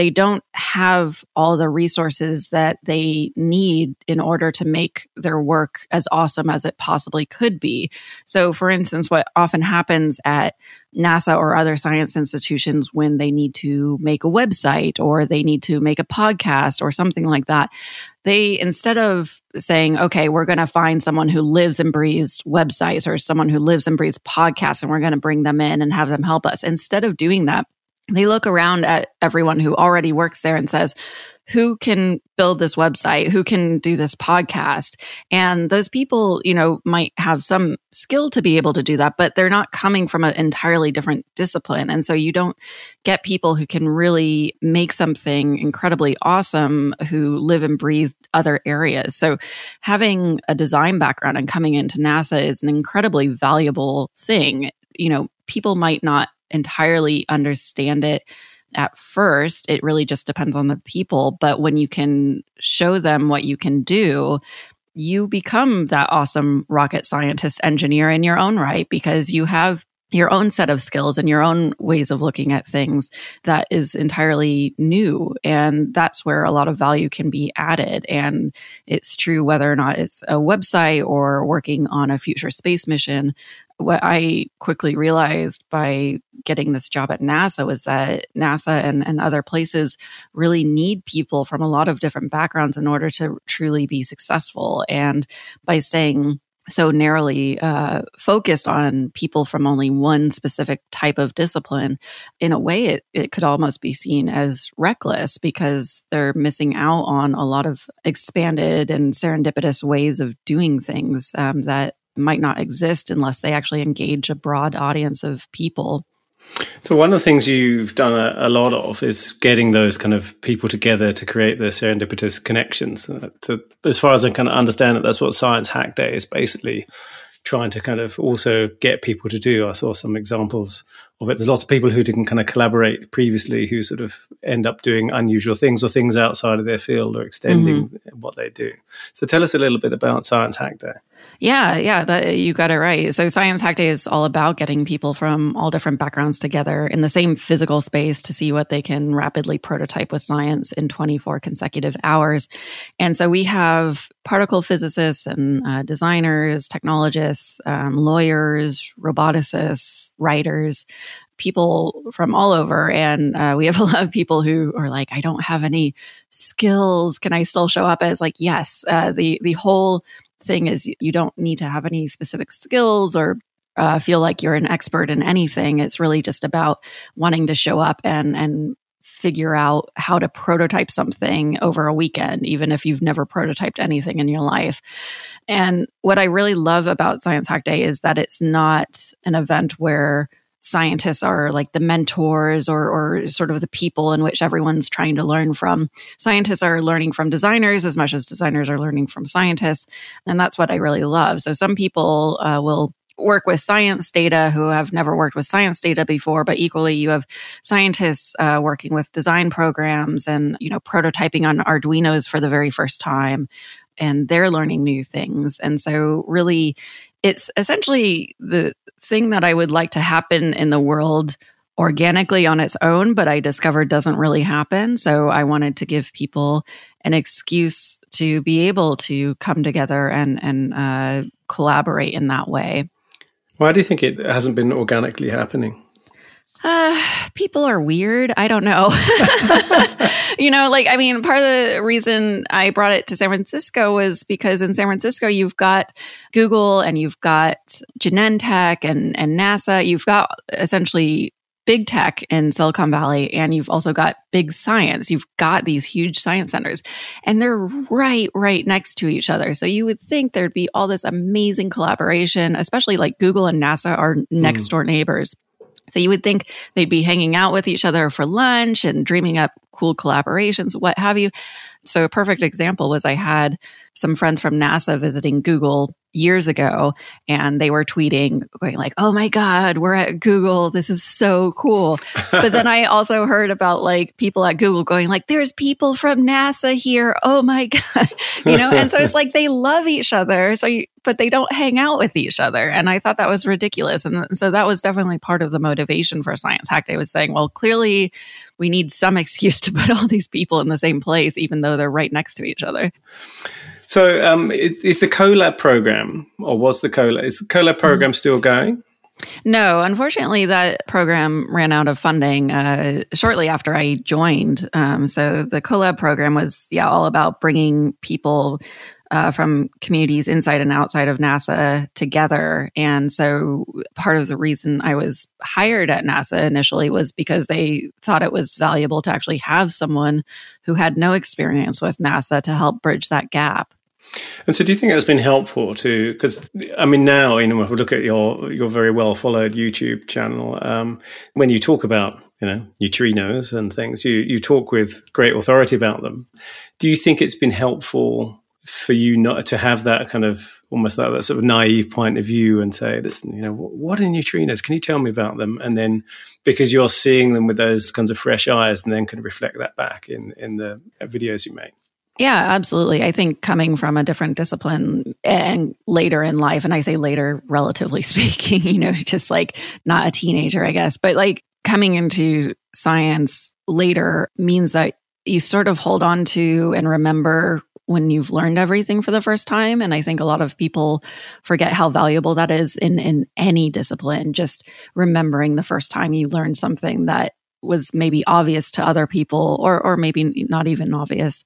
they 0.00 0.08
don't 0.08 0.42
have 0.52 1.26
all 1.36 1.58
the 1.58 1.68
resources 1.68 2.48
that 2.48 2.78
they 2.82 3.32
need 3.36 3.94
in 4.08 4.18
order 4.18 4.50
to 4.50 4.64
make 4.64 5.06
their 5.14 5.38
work 5.38 5.86
as 5.90 6.08
awesome 6.10 6.48
as 6.48 6.64
it 6.64 6.78
possibly 6.78 7.26
could 7.26 7.60
be. 7.60 7.90
So, 8.24 8.54
for 8.54 8.70
instance, 8.70 9.10
what 9.10 9.26
often 9.36 9.60
happens 9.60 10.18
at 10.24 10.54
NASA 10.96 11.36
or 11.36 11.54
other 11.54 11.76
science 11.76 12.16
institutions 12.16 12.94
when 12.94 13.18
they 13.18 13.30
need 13.30 13.54
to 13.56 13.98
make 14.00 14.24
a 14.24 14.28
website 14.28 14.98
or 14.98 15.26
they 15.26 15.42
need 15.42 15.64
to 15.64 15.80
make 15.80 15.98
a 15.98 16.04
podcast 16.04 16.80
or 16.80 16.90
something 16.90 17.26
like 17.26 17.44
that, 17.44 17.68
they 18.24 18.58
instead 18.58 18.96
of 18.96 19.42
saying 19.58 19.98
okay 19.98 20.30
we're 20.30 20.46
going 20.46 20.58
to 20.58 20.66
find 20.66 21.02
someone 21.02 21.28
who 21.28 21.42
lives 21.42 21.78
and 21.78 21.92
breathes 21.92 22.42
websites 22.44 23.06
or 23.06 23.18
someone 23.18 23.50
who 23.50 23.58
lives 23.58 23.86
and 23.86 23.98
breathes 23.98 24.18
podcasts 24.18 24.82
and 24.82 24.90
we're 24.90 25.00
going 25.00 25.12
to 25.12 25.18
bring 25.18 25.42
them 25.42 25.60
in 25.60 25.82
and 25.82 25.92
have 25.92 26.08
them 26.08 26.22
help 26.22 26.46
us 26.46 26.62
instead 26.64 27.04
of 27.04 27.18
doing 27.18 27.46
that 27.46 27.66
they 28.10 28.26
look 28.26 28.46
around 28.46 28.84
at 28.84 29.08
everyone 29.22 29.60
who 29.60 29.74
already 29.74 30.12
works 30.12 30.42
there 30.42 30.56
and 30.56 30.68
says 30.68 30.94
who 31.50 31.76
can 31.76 32.20
build 32.36 32.58
this 32.60 32.76
website, 32.76 33.28
who 33.28 33.42
can 33.42 33.78
do 33.78 33.96
this 33.96 34.14
podcast. 34.14 35.00
And 35.32 35.68
those 35.68 35.88
people, 35.88 36.40
you 36.44 36.54
know, 36.54 36.80
might 36.84 37.12
have 37.16 37.42
some 37.42 37.76
skill 37.92 38.30
to 38.30 38.42
be 38.42 38.56
able 38.56 38.72
to 38.74 38.84
do 38.84 38.96
that, 38.98 39.14
but 39.18 39.34
they're 39.34 39.50
not 39.50 39.72
coming 39.72 40.06
from 40.06 40.22
an 40.22 40.34
entirely 40.34 40.92
different 40.92 41.26
discipline. 41.34 41.90
And 41.90 42.04
so 42.04 42.14
you 42.14 42.30
don't 42.30 42.56
get 43.04 43.24
people 43.24 43.56
who 43.56 43.66
can 43.66 43.88
really 43.88 44.54
make 44.62 44.92
something 44.92 45.58
incredibly 45.58 46.16
awesome 46.22 46.94
who 47.08 47.38
live 47.38 47.64
and 47.64 47.78
breathe 47.78 48.12
other 48.32 48.60
areas. 48.64 49.16
So 49.16 49.36
having 49.80 50.40
a 50.46 50.54
design 50.54 51.00
background 51.00 51.36
and 51.36 51.48
coming 51.48 51.74
into 51.74 51.98
NASA 51.98 52.46
is 52.46 52.62
an 52.62 52.68
incredibly 52.68 53.26
valuable 53.26 54.10
thing. 54.16 54.70
You 54.96 55.08
know, 55.08 55.28
people 55.46 55.74
might 55.74 56.04
not 56.04 56.28
entirely 56.50 57.24
understand 57.28 58.04
it 58.04 58.24
at 58.74 58.96
first. 58.96 59.68
It 59.68 59.82
really 59.82 60.04
just 60.04 60.26
depends 60.26 60.56
on 60.56 60.68
the 60.68 60.80
people. 60.84 61.36
But 61.40 61.60
when 61.60 61.76
you 61.76 61.88
can 61.88 62.42
show 62.60 62.98
them 62.98 63.28
what 63.28 63.44
you 63.44 63.56
can 63.56 63.82
do, 63.82 64.38
you 64.94 65.28
become 65.28 65.86
that 65.86 66.08
awesome 66.10 66.66
rocket 66.68 67.06
scientist 67.06 67.60
engineer 67.62 68.10
in 68.10 68.22
your 68.22 68.38
own 68.38 68.58
right 68.58 68.88
because 68.88 69.32
you 69.32 69.44
have 69.44 69.84
your 70.12 70.32
own 70.32 70.50
set 70.50 70.70
of 70.70 70.80
skills 70.80 71.18
and 71.18 71.28
your 71.28 71.42
own 71.42 71.72
ways 71.78 72.10
of 72.10 72.20
looking 72.20 72.52
at 72.52 72.66
things 72.66 73.10
that 73.44 73.66
is 73.70 73.94
entirely 73.94 74.74
new. 74.76 75.34
And 75.44 75.94
that's 75.94 76.24
where 76.24 76.44
a 76.44 76.50
lot 76.50 76.68
of 76.68 76.76
value 76.76 77.08
can 77.08 77.30
be 77.30 77.52
added. 77.56 78.04
And 78.08 78.54
it's 78.86 79.16
true 79.16 79.44
whether 79.44 79.70
or 79.70 79.76
not 79.76 79.98
it's 79.98 80.22
a 80.22 80.34
website 80.34 81.06
or 81.06 81.46
working 81.46 81.86
on 81.86 82.10
a 82.10 82.18
future 82.18 82.50
space 82.50 82.86
mission 82.88 83.34
what 83.80 84.00
I 84.02 84.46
quickly 84.58 84.94
realized 84.94 85.64
by 85.70 86.20
getting 86.44 86.72
this 86.72 86.88
job 86.88 87.10
at 87.10 87.20
NASA 87.20 87.66
was 87.66 87.82
that 87.82 88.26
NASA 88.36 88.82
and, 88.82 89.06
and 89.06 89.20
other 89.20 89.42
places 89.42 89.96
really 90.32 90.64
need 90.64 91.04
people 91.04 91.44
from 91.44 91.62
a 91.62 91.68
lot 91.68 91.88
of 91.88 92.00
different 92.00 92.30
backgrounds 92.30 92.76
in 92.76 92.86
order 92.86 93.10
to 93.10 93.38
truly 93.46 93.86
be 93.86 94.02
successful. 94.02 94.84
And 94.88 95.26
by 95.64 95.78
staying 95.80 96.40
so 96.68 96.90
narrowly 96.90 97.58
uh, 97.58 98.02
focused 98.18 98.68
on 98.68 99.10
people 99.10 99.44
from 99.44 99.66
only 99.66 99.90
one 99.90 100.30
specific 100.30 100.82
type 100.92 101.18
of 101.18 101.34
discipline, 101.34 101.98
in 102.38 102.52
a 102.52 102.58
way, 102.58 102.86
it, 102.86 103.04
it 103.12 103.32
could 103.32 103.44
almost 103.44 103.80
be 103.80 103.92
seen 103.92 104.28
as 104.28 104.70
reckless 104.76 105.38
because 105.38 106.04
they're 106.10 106.32
missing 106.34 106.76
out 106.76 107.04
on 107.04 107.34
a 107.34 107.44
lot 107.44 107.66
of 107.66 107.88
expanded 108.04 108.90
and 108.90 109.12
serendipitous 109.12 109.82
ways 109.82 110.20
of 110.20 110.36
doing 110.44 110.80
things 110.80 111.32
um, 111.36 111.62
that 111.62 111.94
might 112.20 112.40
not 112.40 112.60
exist 112.60 113.10
unless 113.10 113.40
they 113.40 113.52
actually 113.52 113.82
engage 113.82 114.30
a 114.30 114.34
broad 114.34 114.74
audience 114.74 115.22
of 115.22 115.50
people. 115.52 116.04
So 116.80 116.96
one 116.96 117.12
of 117.12 117.18
the 117.18 117.24
things 117.24 117.46
you've 117.46 117.94
done 117.94 118.12
a, 118.12 118.46
a, 118.46 118.48
lot 118.48 118.72
of 118.72 119.02
is 119.02 119.32
getting 119.32 119.70
those 119.70 119.96
kind 119.96 120.14
of 120.14 120.38
people 120.40 120.68
together 120.68 121.12
to 121.12 121.26
create 121.26 121.58
the 121.58 121.66
serendipitous 121.66 122.42
connections. 122.42 123.08
Uh, 123.08 123.30
to, 123.42 123.62
as 123.84 123.98
far 123.98 124.14
as 124.14 124.24
I 124.24 124.30
can 124.30 124.48
understand 124.48 124.96
it, 124.96 125.02
that's 125.02 125.20
what 125.20 125.34
Science 125.34 125.68
Hack 125.68 125.94
Day 125.96 126.14
is 126.14 126.26
basically 126.26 126.86
trying 127.44 127.70
to 127.70 127.80
kind 127.80 128.00
of 128.00 128.18
also 128.18 128.68
get 128.80 129.02
people 129.02 129.30
to 129.30 129.38
do. 129.38 129.68
I 129.68 129.72
saw 129.72 129.94
some 129.94 130.16
examples 130.16 130.84
of 131.20 131.30
it. 131.30 131.38
There's 131.38 131.48
lots 131.48 131.62
of 131.62 131.68
people 131.68 131.90
who 131.90 132.02
didn't 132.02 132.26
kind 132.26 132.40
of 132.40 132.46
collaborate 132.46 133.10
previously 133.12 133.66
who 133.66 133.82
sort 133.82 134.00
of 134.00 134.26
end 134.42 134.66
up 134.66 134.82
doing 134.82 135.10
unusual 135.10 135.54
things 135.54 135.82
or 135.82 135.88
things 135.88 136.16
outside 136.16 136.58
of 136.58 136.64
their 136.64 136.78
field 136.78 137.16
or 137.16 137.22
extending 137.22 137.88
mm-hmm. 137.88 138.20
what 138.20 138.36
they 138.36 138.50
do. 138.50 138.72
So 139.12 139.26
tell 139.26 139.42
us 139.42 139.54
a 139.54 139.58
little 139.58 139.78
bit 139.78 139.92
about 139.92 140.26
Science 140.26 140.56
Hack 140.56 140.78
Day. 140.78 140.92
Yeah, 141.40 141.78
yeah, 141.78 142.04
that, 142.04 142.36
you 142.36 142.52
got 142.52 142.70
it 142.70 142.78
right. 142.78 143.14
So 143.14 143.30
Science 143.30 143.62
Hack 143.62 143.76
Day 143.76 143.88
is 143.88 144.06
all 144.06 144.26
about 144.26 144.58
getting 144.58 144.84
people 144.84 145.14
from 145.14 145.56
all 145.56 145.70
different 145.70 145.98
backgrounds 145.98 146.38
together 146.38 146.86
in 146.86 147.00
the 147.00 147.08
same 147.08 147.34
physical 147.34 147.80
space 147.80 148.20
to 148.22 148.34
see 148.34 148.52
what 148.52 148.68
they 148.68 148.82
can 148.82 149.14
rapidly 149.14 149.56
prototype 149.56 150.12
with 150.12 150.20
science 150.20 150.70
in 150.72 150.86
24 150.88 151.40
consecutive 151.40 151.96
hours. 152.04 152.46
And 152.98 153.16
so 153.16 153.30
we 153.30 153.44
have 153.44 154.10
particle 154.22 154.60
physicists 154.60 155.26
and 155.26 155.66
uh, 155.66 155.82
designers, 155.82 156.68
technologists, 156.68 157.58
um, 157.64 157.96
lawyers, 157.96 158.92
roboticists, 159.00 160.12
writers, 160.18 160.84
people 161.38 162.02
from 162.12 162.34
all 162.34 162.52
over. 162.52 162.90
And 162.90 163.34
uh, 163.34 163.54
we 163.56 163.64
have 163.64 163.80
a 163.80 163.84
lot 163.84 164.02
of 164.02 164.10
people 164.10 164.42
who 164.42 164.74
are 164.76 164.90
like, 164.90 165.08
I 165.10 165.22
don't 165.22 165.42
have 165.42 165.64
any 165.64 165.94
skills. 166.28 167.18
Can 167.18 167.32
I 167.32 167.44
still 167.44 167.66
show 167.66 167.86
up 167.86 168.02
as 168.02 168.20
like, 168.20 168.34
yes, 168.38 168.84
uh, 168.86 169.12
the, 169.12 169.40
the 169.42 169.52
whole 169.52 170.04
thing 170.42 170.66
is 170.66 170.90
you 171.00 171.12
don't 171.12 171.36
need 171.38 171.58
to 171.58 171.68
have 171.68 171.86
any 171.86 172.08
specific 172.08 172.52
skills 172.52 173.16
or 173.16 173.38
uh, 173.76 173.98
feel 173.98 174.20
like 174.20 174.42
you're 174.42 174.54
an 174.54 174.66
expert 174.66 175.10
in 175.10 175.22
anything. 175.22 175.78
It's 175.78 176.00
really 176.00 176.22
just 176.22 176.44
about 176.44 176.82
wanting 177.16 177.46
to 177.48 177.54
show 177.54 177.78
up 177.78 178.00
and 178.04 178.36
and 178.36 178.76
figure 179.02 179.54
out 179.54 179.90
how 179.96 180.18
to 180.18 180.28
prototype 180.28 180.90
something 180.90 181.58
over 181.60 181.86
a 181.86 181.94
weekend, 181.94 182.46
even 182.46 182.72
if 182.72 182.86
you've 182.86 183.02
never 183.02 183.26
prototyped 183.26 183.78
anything 183.78 184.18
in 184.18 184.28
your 184.28 184.40
life. 184.40 184.80
And 185.46 185.86
what 186.00 186.18
I 186.18 186.24
really 186.24 186.54
love 186.54 186.86
about 186.86 187.20
Science 187.20 187.46
Hack 187.46 187.64
Day 187.64 187.82
is 187.82 188.00
that 188.00 188.16
it's 188.16 188.40
not 188.40 189.12
an 189.24 189.34
event 189.34 189.78
where 189.78 190.28
scientists 190.60 191.22
are 191.22 191.52
like 191.52 191.72
the 191.72 191.80
mentors 191.80 192.68
or, 192.68 192.90
or 192.90 193.26
sort 193.28 193.50
of 193.50 193.60
the 193.60 193.68
people 193.68 194.12
in 194.12 194.22
which 194.22 194.42
everyone's 194.42 194.88
trying 194.88 195.16
to 195.16 195.24
learn 195.24 195.54
from. 195.54 195.88
Scientists 196.18 196.62
are 196.62 196.82
learning 196.82 197.12
from 197.12 197.30
designers 197.30 197.84
as 197.84 197.96
much 197.96 198.14
as 198.14 198.26
designers 198.26 198.70
are 198.70 198.78
learning 198.78 199.06
from 199.06 199.26
scientists. 199.26 199.86
And 200.26 200.38
that's 200.38 200.58
what 200.58 200.70
I 200.70 200.76
really 200.76 201.04
love. 201.04 201.40
So 201.40 201.52
some 201.52 201.74
people 201.74 202.38
uh, 202.40 202.60
will 202.62 202.94
work 203.20 203.46
with 203.46 203.60
science 203.60 204.10
data 204.10 204.50
who 204.50 204.68
have 204.68 204.92
never 204.92 205.16
worked 205.16 205.36
with 205.36 205.46
science 205.46 205.80
data 205.80 206.04
before, 206.04 206.44
but 206.44 206.58
equally 206.58 206.94
you 206.94 207.10
have 207.10 207.26
scientists 207.62 208.34
uh, 208.38 208.60
working 208.62 208.94
with 208.94 209.12
design 209.12 209.50
programs 209.50 210.26
and 210.26 210.56
you 210.60 210.70
know 210.70 210.80
prototyping 210.80 211.46
on 211.46 211.58
Arduino's 211.58 212.26
for 212.26 212.40
the 212.40 212.48
very 212.48 212.70
first 212.70 213.00
time, 213.00 213.48
and 213.98 214.28
they're 214.28 214.50
learning 214.50 214.82
new 214.82 215.04
things. 215.04 215.60
And 215.60 215.78
so, 215.78 216.24
really, 216.26 216.76
it's 217.22 217.50
essentially 217.56 218.34
the 218.38 218.74
thing 219.00 219.30
that 219.30 219.44
I 219.44 219.52
would 219.52 219.70
like 219.70 219.92
to 219.92 220.00
happen 220.00 220.54
in 220.54 220.70
the 220.70 220.80
world 220.80 221.36
organically 221.78 222.46
on 222.46 222.60
its 222.60 222.76
own, 222.82 223.14
but 223.14 223.26
I 223.26 223.40
discovered 223.40 223.88
doesn't 223.88 224.16
really 224.16 224.42
happen. 224.42 224.96
So 224.96 225.28
I 225.28 225.44
wanted 225.44 225.78
to 225.78 225.86
give 225.86 226.12
people 226.12 226.64
an 227.02 227.14
excuse 227.14 227.98
to 228.12 228.42
be 228.42 228.68
able 228.68 228.96
to 228.96 229.34
come 229.36 229.62
together 229.62 230.08
and 230.08 230.42
and 230.42 230.74
uh, 230.74 231.22
collaborate 231.48 232.12
in 232.12 232.28
that 232.28 232.48
way. 232.48 232.90
Why 233.56 233.72
do 233.72 233.80
you 233.80 233.84
think 233.84 234.02
it 234.02 234.18
hasn't 234.18 234.56
been 234.56 234.72
organically 234.72 235.30
happening? 235.30 235.82
Uh, 236.62 237.28
people 237.34 237.64
are 237.64 237.80
weird. 237.80 238.32
I 238.36 238.48
don't 238.48 238.64
know. 238.64 238.90
you 240.38 240.50
know, 240.50 240.70
like, 240.70 240.86
I 240.88 240.96
mean, 240.96 241.22
part 241.22 241.38
of 241.38 241.44
the 241.44 241.80
reason 241.82 242.44
I 242.50 242.70
brought 242.70 242.92
it 242.92 243.06
to 243.08 243.16
San 243.16 243.28
Francisco 243.28 243.94
was 243.94 244.24
because 244.24 244.62
in 244.62 244.74
San 244.74 244.86
Francisco, 244.86 245.26
you've 245.26 245.56
got 245.56 245.96
Google 246.32 246.80
and 246.80 246.98
you've 246.98 247.20
got 247.20 247.80
Genentech 247.98 248.78
and, 248.82 249.18
and 249.18 249.38
NASA. 249.38 249.86
You've 249.86 250.06
got 250.06 250.30
essentially 250.52 251.32
big 251.66 251.86
tech 251.86 252.24
in 252.30 252.50
Silicon 252.50 252.90
Valley 252.90 253.32
and 253.32 253.54
you've 253.54 253.70
also 253.70 253.92
got 253.92 254.16
big 254.32 254.52
science. 254.52 255.10
You've 255.10 255.26
got 255.36 255.64
these 255.64 255.84
huge 255.84 256.18
science 256.18 256.50
centers 256.50 256.82
and 257.24 257.40
they're 257.40 257.58
right, 257.90 258.28
right 258.34 258.66
next 258.66 258.96
to 258.96 259.08
each 259.08 259.30
other. 259.30 259.54
So 259.54 259.66
you 259.66 259.84
would 259.84 260.00
think 260.00 260.32
there'd 260.32 260.54
be 260.54 260.68
all 260.74 260.88
this 260.88 261.04
amazing 261.04 261.70
collaboration, 261.70 262.56
especially 262.56 262.96
like 262.96 263.18
Google 263.18 263.46
and 263.46 263.62
NASA 263.62 263.96
are 263.96 264.16
next 264.30 264.64
mm. 264.64 264.68
door 264.70 264.84
neighbors. 264.84 265.36
So 265.90 265.98
you 265.98 266.08
would 266.08 266.22
think 266.22 266.52
they'd 266.74 266.88
be 266.88 267.02
hanging 267.02 267.36
out 267.36 267.52
with 267.52 267.68
each 267.68 267.84
other 267.84 268.10
for 268.10 268.26
lunch 268.26 268.84
and 268.84 269.04
dreaming 269.04 269.38
up 269.38 269.52
cool 269.72 269.94
collaborations, 269.94 270.74
what 270.74 270.98
have 270.98 271.18
you. 271.18 271.30
So 271.84 272.04
a 272.04 272.08
perfect 272.08 272.42
example 272.42 272.90
was 272.90 273.04
I 273.04 273.14
had 273.14 273.58
some 273.94 274.16
friends 274.16 274.40
from 274.40 274.54
NASA 274.54 274.98
visiting 274.98 275.40
Google 275.40 275.94
years 276.12 276.48
ago 276.48 276.92
and 277.28 277.60
they 277.60 277.70
were 277.70 277.84
tweeting 277.84 278.44
going 278.60 278.76
like 278.76 278.92
oh 278.98 279.12
my 279.12 279.28
god 279.28 279.78
we're 279.78 279.94
at 279.94 280.18
google. 280.20 280.70
This 280.70 280.90
is 280.90 281.02
so 281.02 281.52
cool. 281.52 281.98
But 282.30 282.52
then 282.52 282.66
i 282.66 282.84
also 282.84 283.26
heard 283.26 283.50
about 283.50 283.82
like 283.82 284.16
people 284.16 284.44
at 284.44 284.54
google 284.54 284.84
going 284.84 285.08
like 285.08 285.26
there's 285.26 285.52
people 285.52 285.94
from 285.94 286.26
nasa 286.26 286.74
here. 286.74 287.16
Oh 287.22 287.42
my 287.42 287.66
god. 287.94 288.08
You 288.44 288.56
know 288.56 288.70
and 288.70 288.90
so 288.90 288.98
it's 288.98 289.14
like 289.14 289.32
they 289.32 289.48
love 289.48 289.86
each 289.86 290.12
other 290.12 290.56
so 290.56 290.66
you, 290.66 290.86
but 291.02 291.18
they 291.18 291.30
don't 291.30 291.52
hang 291.52 291.78
out 291.78 291.98
with 291.98 292.16
each 292.16 292.40
other 292.40 292.68
and 292.68 292.88
i 292.88 292.98
thought 292.98 293.16
that 293.16 293.28
was 293.28 293.46
ridiculous 293.46 294.04
and 294.04 294.26
so 294.36 294.50
that 294.50 294.66
was 294.66 294.80
definitely 294.80 295.18
part 295.18 295.42
of 295.42 295.50
the 295.50 295.58
motivation 295.58 296.22
for 296.22 296.36
science 296.36 296.68
hack 296.68 296.86
day 296.86 296.96
was 296.96 297.10
saying 297.10 297.32
well 297.32 297.48
clearly 297.48 298.12
we 298.58 298.68
need 298.68 298.90
some 298.90 299.16
excuse 299.16 299.60
to 299.60 299.72
put 299.72 299.90
all 299.90 300.06
these 300.06 300.28
people 300.28 300.60
in 300.60 300.68
the 300.68 300.78
same 300.78 301.00
place 301.00 301.38
even 301.38 301.60
though 301.60 301.76
they're 301.76 301.90
right 301.90 302.12
next 302.12 302.34
to 302.34 302.44
each 302.44 302.62
other 302.62 302.92
so, 303.90 304.24
um, 304.24 304.52
is 304.52 305.00
the 305.00 305.08
CoLab 305.08 305.58
program, 305.58 306.24
or 306.38 306.56
was 306.56 306.80
the 306.80 306.88
CoLab, 306.88 307.24
is 307.24 307.40
the 307.40 307.44
CoLab 307.46 307.70
mm-hmm. 307.70 307.80
program 307.80 308.10
mm-hmm. 308.12 308.18
still 308.18 308.38
going? 308.38 308.84
No, 309.44 309.80
unfortunately, 309.80 310.46
that 310.46 310.86
program 310.86 311.52
ran 311.52 311.72
out 311.72 311.88
of 311.88 311.98
funding 311.98 312.52
uh, 312.52 313.02
shortly 313.12 313.48
after 313.48 313.74
I 313.74 313.96
joined. 313.96 314.70
Um, 314.74 315.08
so 315.08 315.42
the 315.42 315.60
CoLab 315.60 315.98
program 315.98 316.34
was, 316.34 316.68
yeah, 316.70 316.88
all 316.88 317.04
about 317.04 317.40
bringing 317.40 317.94
people 318.00 318.60
uh, 319.10 319.32
from 319.32 319.70
communities 319.80 320.28
inside 320.28 320.60
and 320.60 320.70
outside 320.70 321.08
of 321.08 321.18
NASA 321.18 321.92
together. 321.94 322.70
And 322.76 323.12
so 323.12 323.66
part 323.96 324.18
of 324.18 324.28
the 324.28 324.36
reason 324.36 324.80
I 324.82 324.94
was 324.94 325.26
hired 325.42 325.90
at 325.90 326.04
NASA 326.04 326.46
initially 326.46 326.90
was 326.90 327.10
because 327.10 327.48
they 327.48 327.90
thought 328.02 328.22
it 328.22 328.32
was 328.32 328.54
valuable 328.54 329.02
to 329.02 329.10
actually 329.10 329.38
have 329.38 329.72
someone 329.72 330.22
who 330.62 330.74
had 330.74 330.96
no 330.96 331.12
experience 331.12 331.82
with 331.82 331.98
NASA 331.98 332.40
to 332.42 332.54
help 332.54 332.82
bridge 332.82 333.08
that 333.08 333.30
gap. 333.30 333.74
And 334.46 334.56
so, 334.56 334.64
do 334.64 334.72
you 334.72 334.78
think 334.78 334.92
that's 334.92 335.04
been 335.04 335.18
helpful 335.18 335.74
to? 335.76 336.12
Because 336.12 336.50
I 336.78 336.86
mean, 336.86 337.04
now 337.04 337.38
you 337.38 337.46
know, 337.46 337.62
if 337.62 337.70
we 337.70 337.76
look 337.76 337.92
at 337.92 338.02
your 338.02 338.52
your 338.52 338.68
very 338.68 338.90
well 338.90 339.14
followed 339.14 339.52
YouTube 339.52 340.08
channel, 340.08 340.58
um, 340.62 341.00
when 341.34 341.50
you 341.50 341.58
talk 341.58 341.84
about 341.84 342.20
you 342.40 342.48
know 342.48 342.66
neutrinos 342.82 343.56
and 343.56 343.72
things, 343.72 344.04
you 344.04 344.16
you 344.16 344.38
talk 344.38 344.72
with 344.72 345.04
great 345.12 345.36
authority 345.36 345.76
about 345.76 346.02
them. 346.02 346.26
Do 346.78 346.88
you 346.88 346.96
think 346.96 347.20
it's 347.20 347.34
been 347.34 347.50
helpful 347.50 348.42
for 348.64 348.92
you 348.92 349.16
not 349.16 349.46
to 349.46 349.58
have 349.58 349.84
that 349.84 350.08
kind 350.08 350.24
of 350.24 350.62
almost 350.70 350.96
that, 350.96 351.10
that 351.10 351.24
sort 351.24 351.38
of 351.38 351.44
naive 351.44 351.90
point 351.90 352.18
of 352.18 352.24
view 352.24 352.60
and 352.60 352.74
say, 352.74 353.00
listen, 353.00 353.34
you 353.34 353.42
know, 353.42 353.52
what 353.52 354.00
are 354.00 354.04
neutrinos? 354.04 354.62
Can 354.62 354.74
you 354.74 354.80
tell 354.80 354.98
me 354.98 355.10
about 355.10 355.38
them? 355.38 355.58
And 355.62 355.76
then 355.76 356.04
because 356.44 356.72
you're 356.72 356.88
seeing 356.88 357.32
them 357.32 357.46
with 357.46 357.56
those 357.56 357.90
kinds 357.90 358.10
of 358.10 358.18
fresh 358.18 358.48
eyes, 358.48 358.84
and 358.84 358.92
then 358.92 359.06
can 359.06 359.22
reflect 359.22 359.58
that 359.58 359.76
back 359.76 360.08
in 360.08 360.32
in 360.36 360.56
the 360.56 360.80
videos 361.02 361.46
you 361.46 361.54
make. 361.54 361.72
Yeah, 362.20 362.36
absolutely. 362.36 363.02
I 363.02 363.12
think 363.12 363.40
coming 363.40 363.76
from 363.76 363.96
a 363.96 364.04
different 364.04 364.36
discipline 364.36 365.14
and 365.24 365.74
later 365.86 366.22
in 366.22 366.38
life, 366.38 366.66
and 366.66 366.74
I 366.74 366.80
say 366.80 366.98
later, 366.98 367.42
relatively 367.48 368.02
speaking, 368.02 368.60
you 368.62 368.78
know, 368.78 368.92
just 368.92 369.30
like 369.30 369.56
not 369.86 370.06
a 370.06 370.10
teenager, 370.10 370.62
I 370.62 370.72
guess, 370.72 370.98
but 370.98 371.16
like 371.16 371.42
coming 371.64 371.94
into 371.94 372.54
science 372.74 373.54
later 373.66 374.30
means 374.36 374.72
that 374.72 374.98
you 375.24 375.40
sort 375.40 375.66
of 375.66 375.78
hold 375.78 376.02
on 376.02 376.26
to 376.26 376.74
and 376.76 376.86
remember 376.86 377.62
when 377.86 378.10
you've 378.10 378.30
learned 378.30 378.58
everything 378.58 379.00
for 379.00 379.10
the 379.10 379.20
first 379.20 379.46
time 379.48 379.82
and 379.82 379.92
i 379.92 380.00
think 380.00 380.20
a 380.20 380.24
lot 380.24 380.40
of 380.40 380.56
people 380.56 381.02
forget 381.42 381.72
how 381.72 381.88
valuable 381.88 382.36
that 382.36 382.50
is 382.50 382.76
in 382.76 382.98
in 382.98 383.26
any 383.36 383.68
discipline 383.68 384.32
just 384.32 384.68
remembering 384.94 385.56
the 385.56 385.62
first 385.62 385.90
time 385.90 386.12
you 386.12 386.28
learned 386.28 386.56
something 386.56 387.06
that 387.06 387.32
was 387.62 387.92
maybe 387.92 388.24
obvious 388.26 388.70
to 388.72 388.86
other 388.86 389.06
people 389.06 389.58
or 389.62 389.84
or 389.84 389.96
maybe 389.96 390.46
not 390.48 390.66
even 390.66 390.94
obvious. 390.94 391.44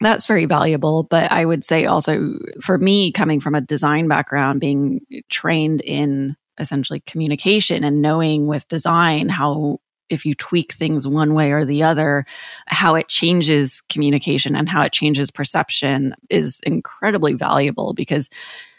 That's 0.00 0.26
very 0.26 0.46
valuable 0.46 1.04
but 1.04 1.30
i 1.30 1.44
would 1.44 1.64
say 1.64 1.86
also 1.86 2.34
for 2.60 2.76
me 2.76 3.12
coming 3.12 3.38
from 3.38 3.54
a 3.54 3.60
design 3.60 4.08
background 4.08 4.60
being 4.60 5.00
trained 5.30 5.80
in 5.80 6.36
essentially 6.58 7.00
communication 7.00 7.84
and 7.84 8.02
knowing 8.02 8.46
with 8.46 8.66
design 8.68 9.28
how 9.28 9.78
if 10.10 10.26
you 10.26 10.34
tweak 10.34 10.72
things 10.72 11.08
one 11.08 11.34
way 11.34 11.52
or 11.52 11.64
the 11.64 11.82
other 11.82 12.24
how 12.66 12.94
it 12.94 13.08
changes 13.08 13.82
communication 13.88 14.56
and 14.56 14.68
how 14.68 14.82
it 14.82 14.92
changes 14.92 15.30
perception 15.30 16.14
is 16.28 16.60
incredibly 16.64 17.34
valuable 17.34 17.94
because 17.94 18.28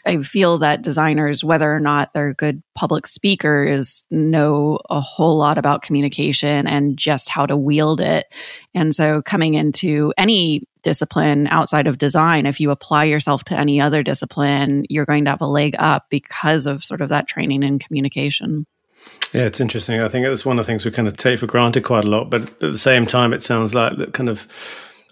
I 0.06 0.18
feel 0.18 0.58
that 0.58 0.82
designers, 0.82 1.42
whether 1.42 1.72
or 1.72 1.80
not 1.80 2.12
they're 2.12 2.34
good 2.34 2.62
public 2.74 3.06
speakers, 3.06 4.04
know 4.10 4.78
a 4.90 5.00
whole 5.00 5.36
lot 5.36 5.58
about 5.58 5.82
communication 5.82 6.66
and 6.66 6.96
just 6.96 7.28
how 7.28 7.46
to 7.46 7.56
wield 7.56 8.00
it. 8.00 8.26
And 8.74 8.94
so, 8.94 9.22
coming 9.22 9.54
into 9.54 10.12
any 10.18 10.62
discipline 10.82 11.46
outside 11.46 11.86
of 11.86 11.98
design, 11.98 12.46
if 12.46 12.60
you 12.60 12.70
apply 12.70 13.04
yourself 13.04 13.44
to 13.44 13.58
any 13.58 13.80
other 13.80 14.02
discipline, 14.02 14.84
you're 14.88 15.06
going 15.06 15.24
to 15.24 15.30
have 15.30 15.40
a 15.40 15.46
leg 15.46 15.74
up 15.78 16.06
because 16.10 16.66
of 16.66 16.84
sort 16.84 17.00
of 17.00 17.08
that 17.08 17.26
training 17.26 17.62
in 17.62 17.78
communication. 17.78 18.66
Yeah, 19.32 19.42
it's 19.42 19.60
interesting. 19.60 20.02
I 20.02 20.08
think 20.08 20.26
it's 20.26 20.46
one 20.46 20.58
of 20.58 20.66
the 20.66 20.70
things 20.70 20.84
we 20.84 20.90
kind 20.90 21.08
of 21.08 21.16
take 21.16 21.38
for 21.38 21.46
granted 21.46 21.82
quite 21.82 22.04
a 22.04 22.08
lot, 22.08 22.30
but 22.30 22.42
at 22.42 22.60
the 22.60 22.78
same 22.78 23.06
time, 23.06 23.32
it 23.32 23.42
sounds 23.42 23.74
like 23.74 23.96
that 23.98 24.14
kind 24.14 24.28
of 24.28 24.46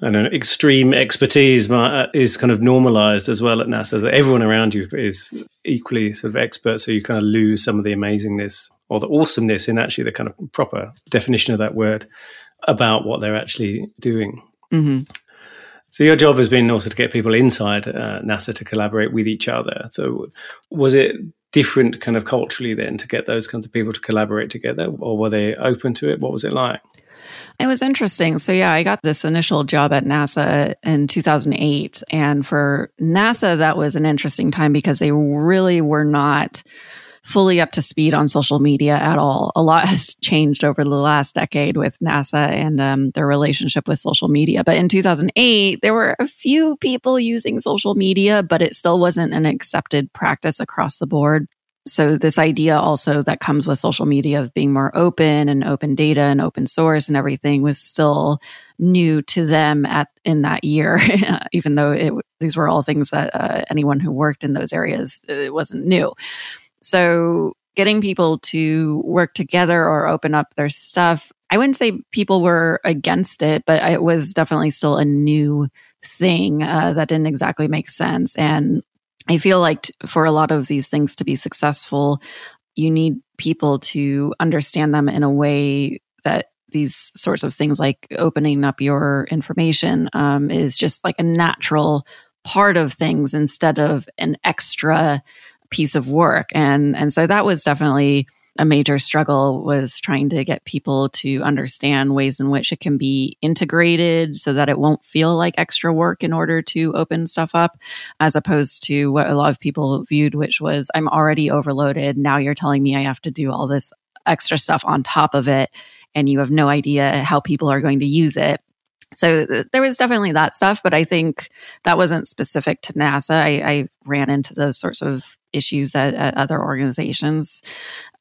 I 0.02 0.10
don't 0.10 0.24
know, 0.24 0.30
extreme 0.30 0.92
expertise 0.92 1.70
uh, 1.70 2.08
is 2.12 2.36
kind 2.36 2.50
of 2.50 2.60
normalized 2.60 3.28
as 3.28 3.40
well 3.40 3.60
at 3.60 3.68
NASA. 3.68 4.00
That 4.00 4.14
everyone 4.14 4.42
around 4.42 4.74
you 4.74 4.88
is 4.92 5.46
equally 5.64 6.10
sort 6.10 6.30
of 6.30 6.36
expert, 6.36 6.78
so 6.80 6.90
you 6.90 7.02
kind 7.02 7.18
of 7.18 7.24
lose 7.24 7.62
some 7.62 7.78
of 7.78 7.84
the 7.84 7.94
amazingness 7.94 8.72
or 8.88 8.98
the 8.98 9.08
awesomeness 9.08 9.68
in 9.68 9.78
actually 9.78 10.04
the 10.04 10.12
kind 10.12 10.28
of 10.28 10.52
proper 10.52 10.92
definition 11.08 11.52
of 11.54 11.60
that 11.60 11.76
word 11.76 12.08
about 12.66 13.06
what 13.06 13.20
they're 13.20 13.36
actually 13.36 13.86
doing. 14.00 14.42
Mm-hmm. 14.72 15.00
So 15.90 16.04
your 16.04 16.16
job 16.16 16.36
has 16.38 16.48
been 16.48 16.70
also 16.70 16.90
to 16.90 16.96
get 16.96 17.12
people 17.12 17.34
inside 17.34 17.86
uh, 17.86 18.22
NASA 18.22 18.52
to 18.54 18.64
collaborate 18.64 19.12
with 19.12 19.28
each 19.28 19.46
other. 19.46 19.84
So 19.90 20.28
was 20.70 20.94
it 20.94 21.16
different 21.52 22.00
kind 22.00 22.16
of 22.16 22.24
culturally 22.24 22.74
then 22.74 22.96
to 22.96 23.06
get 23.06 23.26
those 23.26 23.46
kinds 23.46 23.66
of 23.66 23.72
people 23.72 23.92
to 23.92 24.00
collaborate 24.00 24.50
together, 24.50 24.86
or 24.86 25.16
were 25.16 25.30
they 25.30 25.54
open 25.56 25.94
to 25.94 26.10
it? 26.10 26.20
What 26.20 26.32
was 26.32 26.44
it 26.44 26.52
like? 26.52 26.80
It 27.58 27.66
was 27.66 27.82
interesting. 27.82 28.38
So, 28.38 28.52
yeah, 28.52 28.72
I 28.72 28.82
got 28.82 29.02
this 29.02 29.24
initial 29.24 29.64
job 29.64 29.92
at 29.92 30.04
NASA 30.04 30.74
in 30.82 31.06
2008. 31.08 32.02
And 32.10 32.46
for 32.46 32.90
NASA, 33.00 33.58
that 33.58 33.76
was 33.76 33.96
an 33.96 34.06
interesting 34.06 34.50
time 34.50 34.72
because 34.72 34.98
they 34.98 35.12
really 35.12 35.80
were 35.80 36.04
not 36.04 36.62
fully 37.24 37.60
up 37.60 37.70
to 37.72 37.82
speed 37.82 38.14
on 38.14 38.26
social 38.26 38.58
media 38.58 38.94
at 38.94 39.18
all. 39.18 39.52
A 39.54 39.62
lot 39.62 39.88
has 39.88 40.16
changed 40.16 40.64
over 40.64 40.82
the 40.82 40.90
last 40.90 41.34
decade 41.34 41.76
with 41.76 41.98
NASA 42.00 42.48
and 42.48 42.80
um, 42.80 43.10
their 43.10 43.26
relationship 43.26 43.88
with 43.88 43.98
social 43.98 44.28
media. 44.28 44.64
But 44.64 44.76
in 44.76 44.88
2008, 44.88 45.80
there 45.82 45.94
were 45.94 46.16
a 46.18 46.26
few 46.26 46.76
people 46.76 47.18
using 47.18 47.60
social 47.60 47.94
media, 47.94 48.42
but 48.42 48.62
it 48.62 48.74
still 48.74 48.98
wasn't 48.98 49.32
an 49.32 49.46
accepted 49.46 50.12
practice 50.12 50.60
across 50.60 50.98
the 50.98 51.06
board. 51.06 51.46
So 51.86 52.16
this 52.16 52.38
idea 52.38 52.78
also 52.78 53.22
that 53.22 53.40
comes 53.40 53.66
with 53.66 53.78
social 53.78 54.06
media 54.06 54.40
of 54.40 54.54
being 54.54 54.72
more 54.72 54.96
open 54.96 55.48
and 55.48 55.64
open 55.64 55.94
data 55.94 56.20
and 56.20 56.40
open 56.40 56.66
source 56.66 57.08
and 57.08 57.16
everything 57.16 57.62
was 57.62 57.78
still 57.78 58.38
new 58.78 59.22
to 59.22 59.44
them 59.44 59.84
at 59.84 60.08
in 60.24 60.42
that 60.42 60.62
year, 60.62 61.00
even 61.52 61.74
though 61.74 61.92
it, 61.92 62.12
these 62.38 62.56
were 62.56 62.68
all 62.68 62.82
things 62.82 63.10
that 63.10 63.34
uh, 63.34 63.64
anyone 63.68 63.98
who 63.98 64.12
worked 64.12 64.44
in 64.44 64.52
those 64.52 64.72
areas 64.72 65.22
it 65.26 65.52
wasn't 65.52 65.86
new. 65.86 66.12
So 66.82 67.54
getting 67.74 68.00
people 68.00 68.38
to 68.38 69.02
work 69.04 69.34
together 69.34 69.82
or 69.82 70.06
open 70.06 70.34
up 70.34 70.54
their 70.54 70.68
stuff, 70.68 71.32
I 71.50 71.58
wouldn't 71.58 71.76
say 71.76 72.00
people 72.12 72.42
were 72.42 72.80
against 72.84 73.42
it, 73.42 73.64
but 73.66 73.82
it 73.90 74.02
was 74.02 74.34
definitely 74.34 74.70
still 74.70 74.96
a 74.96 75.04
new 75.04 75.68
thing 76.04 76.62
uh, 76.62 76.92
that 76.94 77.08
didn't 77.08 77.26
exactly 77.26 77.68
make 77.68 77.88
sense. 77.88 78.36
And 78.36 78.82
I 79.28 79.38
feel 79.38 79.60
like 79.60 79.82
t- 79.82 79.94
for 80.06 80.24
a 80.24 80.32
lot 80.32 80.50
of 80.50 80.66
these 80.66 80.88
things 80.88 81.16
to 81.16 81.24
be 81.24 81.36
successful, 81.36 82.20
you 82.74 82.90
need 82.90 83.20
people 83.38 83.78
to 83.78 84.34
understand 84.40 84.94
them 84.94 85.08
in 85.08 85.22
a 85.22 85.30
way 85.30 86.00
that 86.24 86.46
these 86.70 87.12
sorts 87.14 87.44
of 87.44 87.52
things 87.52 87.78
like 87.78 88.06
opening 88.18 88.64
up 88.64 88.80
your 88.80 89.26
information 89.30 90.08
um, 90.14 90.50
is 90.50 90.78
just 90.78 91.04
like 91.04 91.16
a 91.18 91.22
natural 91.22 92.06
part 92.44 92.76
of 92.76 92.92
things 92.92 93.34
instead 93.34 93.78
of 93.78 94.08
an 94.18 94.36
extra 94.42 95.22
piece 95.70 95.94
of 95.94 96.10
work. 96.10 96.50
And 96.52 96.96
and 96.96 97.12
so 97.12 97.26
that 97.26 97.44
was 97.44 97.62
definitely 97.62 98.26
a 98.58 98.64
major 98.64 98.98
struggle 98.98 99.64
was 99.64 99.98
trying 99.98 100.28
to 100.28 100.44
get 100.44 100.64
people 100.64 101.08
to 101.08 101.40
understand 101.42 102.14
ways 102.14 102.38
in 102.38 102.50
which 102.50 102.70
it 102.70 102.80
can 102.80 102.98
be 102.98 103.38
integrated 103.40 104.36
so 104.36 104.52
that 104.52 104.68
it 104.68 104.78
won't 104.78 105.04
feel 105.04 105.36
like 105.36 105.54
extra 105.56 105.92
work 105.92 106.22
in 106.22 106.32
order 106.32 106.60
to 106.60 106.92
open 106.94 107.26
stuff 107.26 107.54
up, 107.54 107.78
as 108.20 108.36
opposed 108.36 108.82
to 108.84 109.10
what 109.10 109.28
a 109.28 109.34
lot 109.34 109.50
of 109.50 109.58
people 109.58 110.02
viewed, 110.04 110.34
which 110.34 110.60
was 110.60 110.90
I'm 110.94 111.08
already 111.08 111.50
overloaded. 111.50 112.18
Now 112.18 112.36
you're 112.36 112.54
telling 112.54 112.82
me 112.82 112.94
I 112.94 113.02
have 113.02 113.22
to 113.22 113.30
do 113.30 113.50
all 113.50 113.66
this 113.66 113.90
extra 114.26 114.58
stuff 114.58 114.84
on 114.84 115.02
top 115.02 115.34
of 115.34 115.48
it, 115.48 115.70
and 116.14 116.28
you 116.28 116.40
have 116.40 116.50
no 116.50 116.68
idea 116.68 117.22
how 117.24 117.40
people 117.40 117.70
are 117.70 117.80
going 117.80 118.00
to 118.00 118.06
use 118.06 118.36
it. 118.36 118.60
So 119.14 119.46
th- 119.46 119.66
there 119.72 119.82
was 119.82 119.96
definitely 119.96 120.32
that 120.32 120.54
stuff, 120.54 120.82
but 120.82 120.94
I 120.94 121.04
think 121.04 121.48
that 121.84 121.96
wasn't 121.96 122.28
specific 122.28 122.82
to 122.82 122.92
NASA. 122.94 123.34
I, 123.34 123.70
I 123.70 123.86
ran 124.04 124.30
into 124.30 124.54
those 124.54 124.78
sorts 124.78 125.02
of 125.02 125.36
issues 125.52 125.94
at, 125.94 126.14
at, 126.14 126.34
other 126.36 126.60
organizations. 126.60 127.62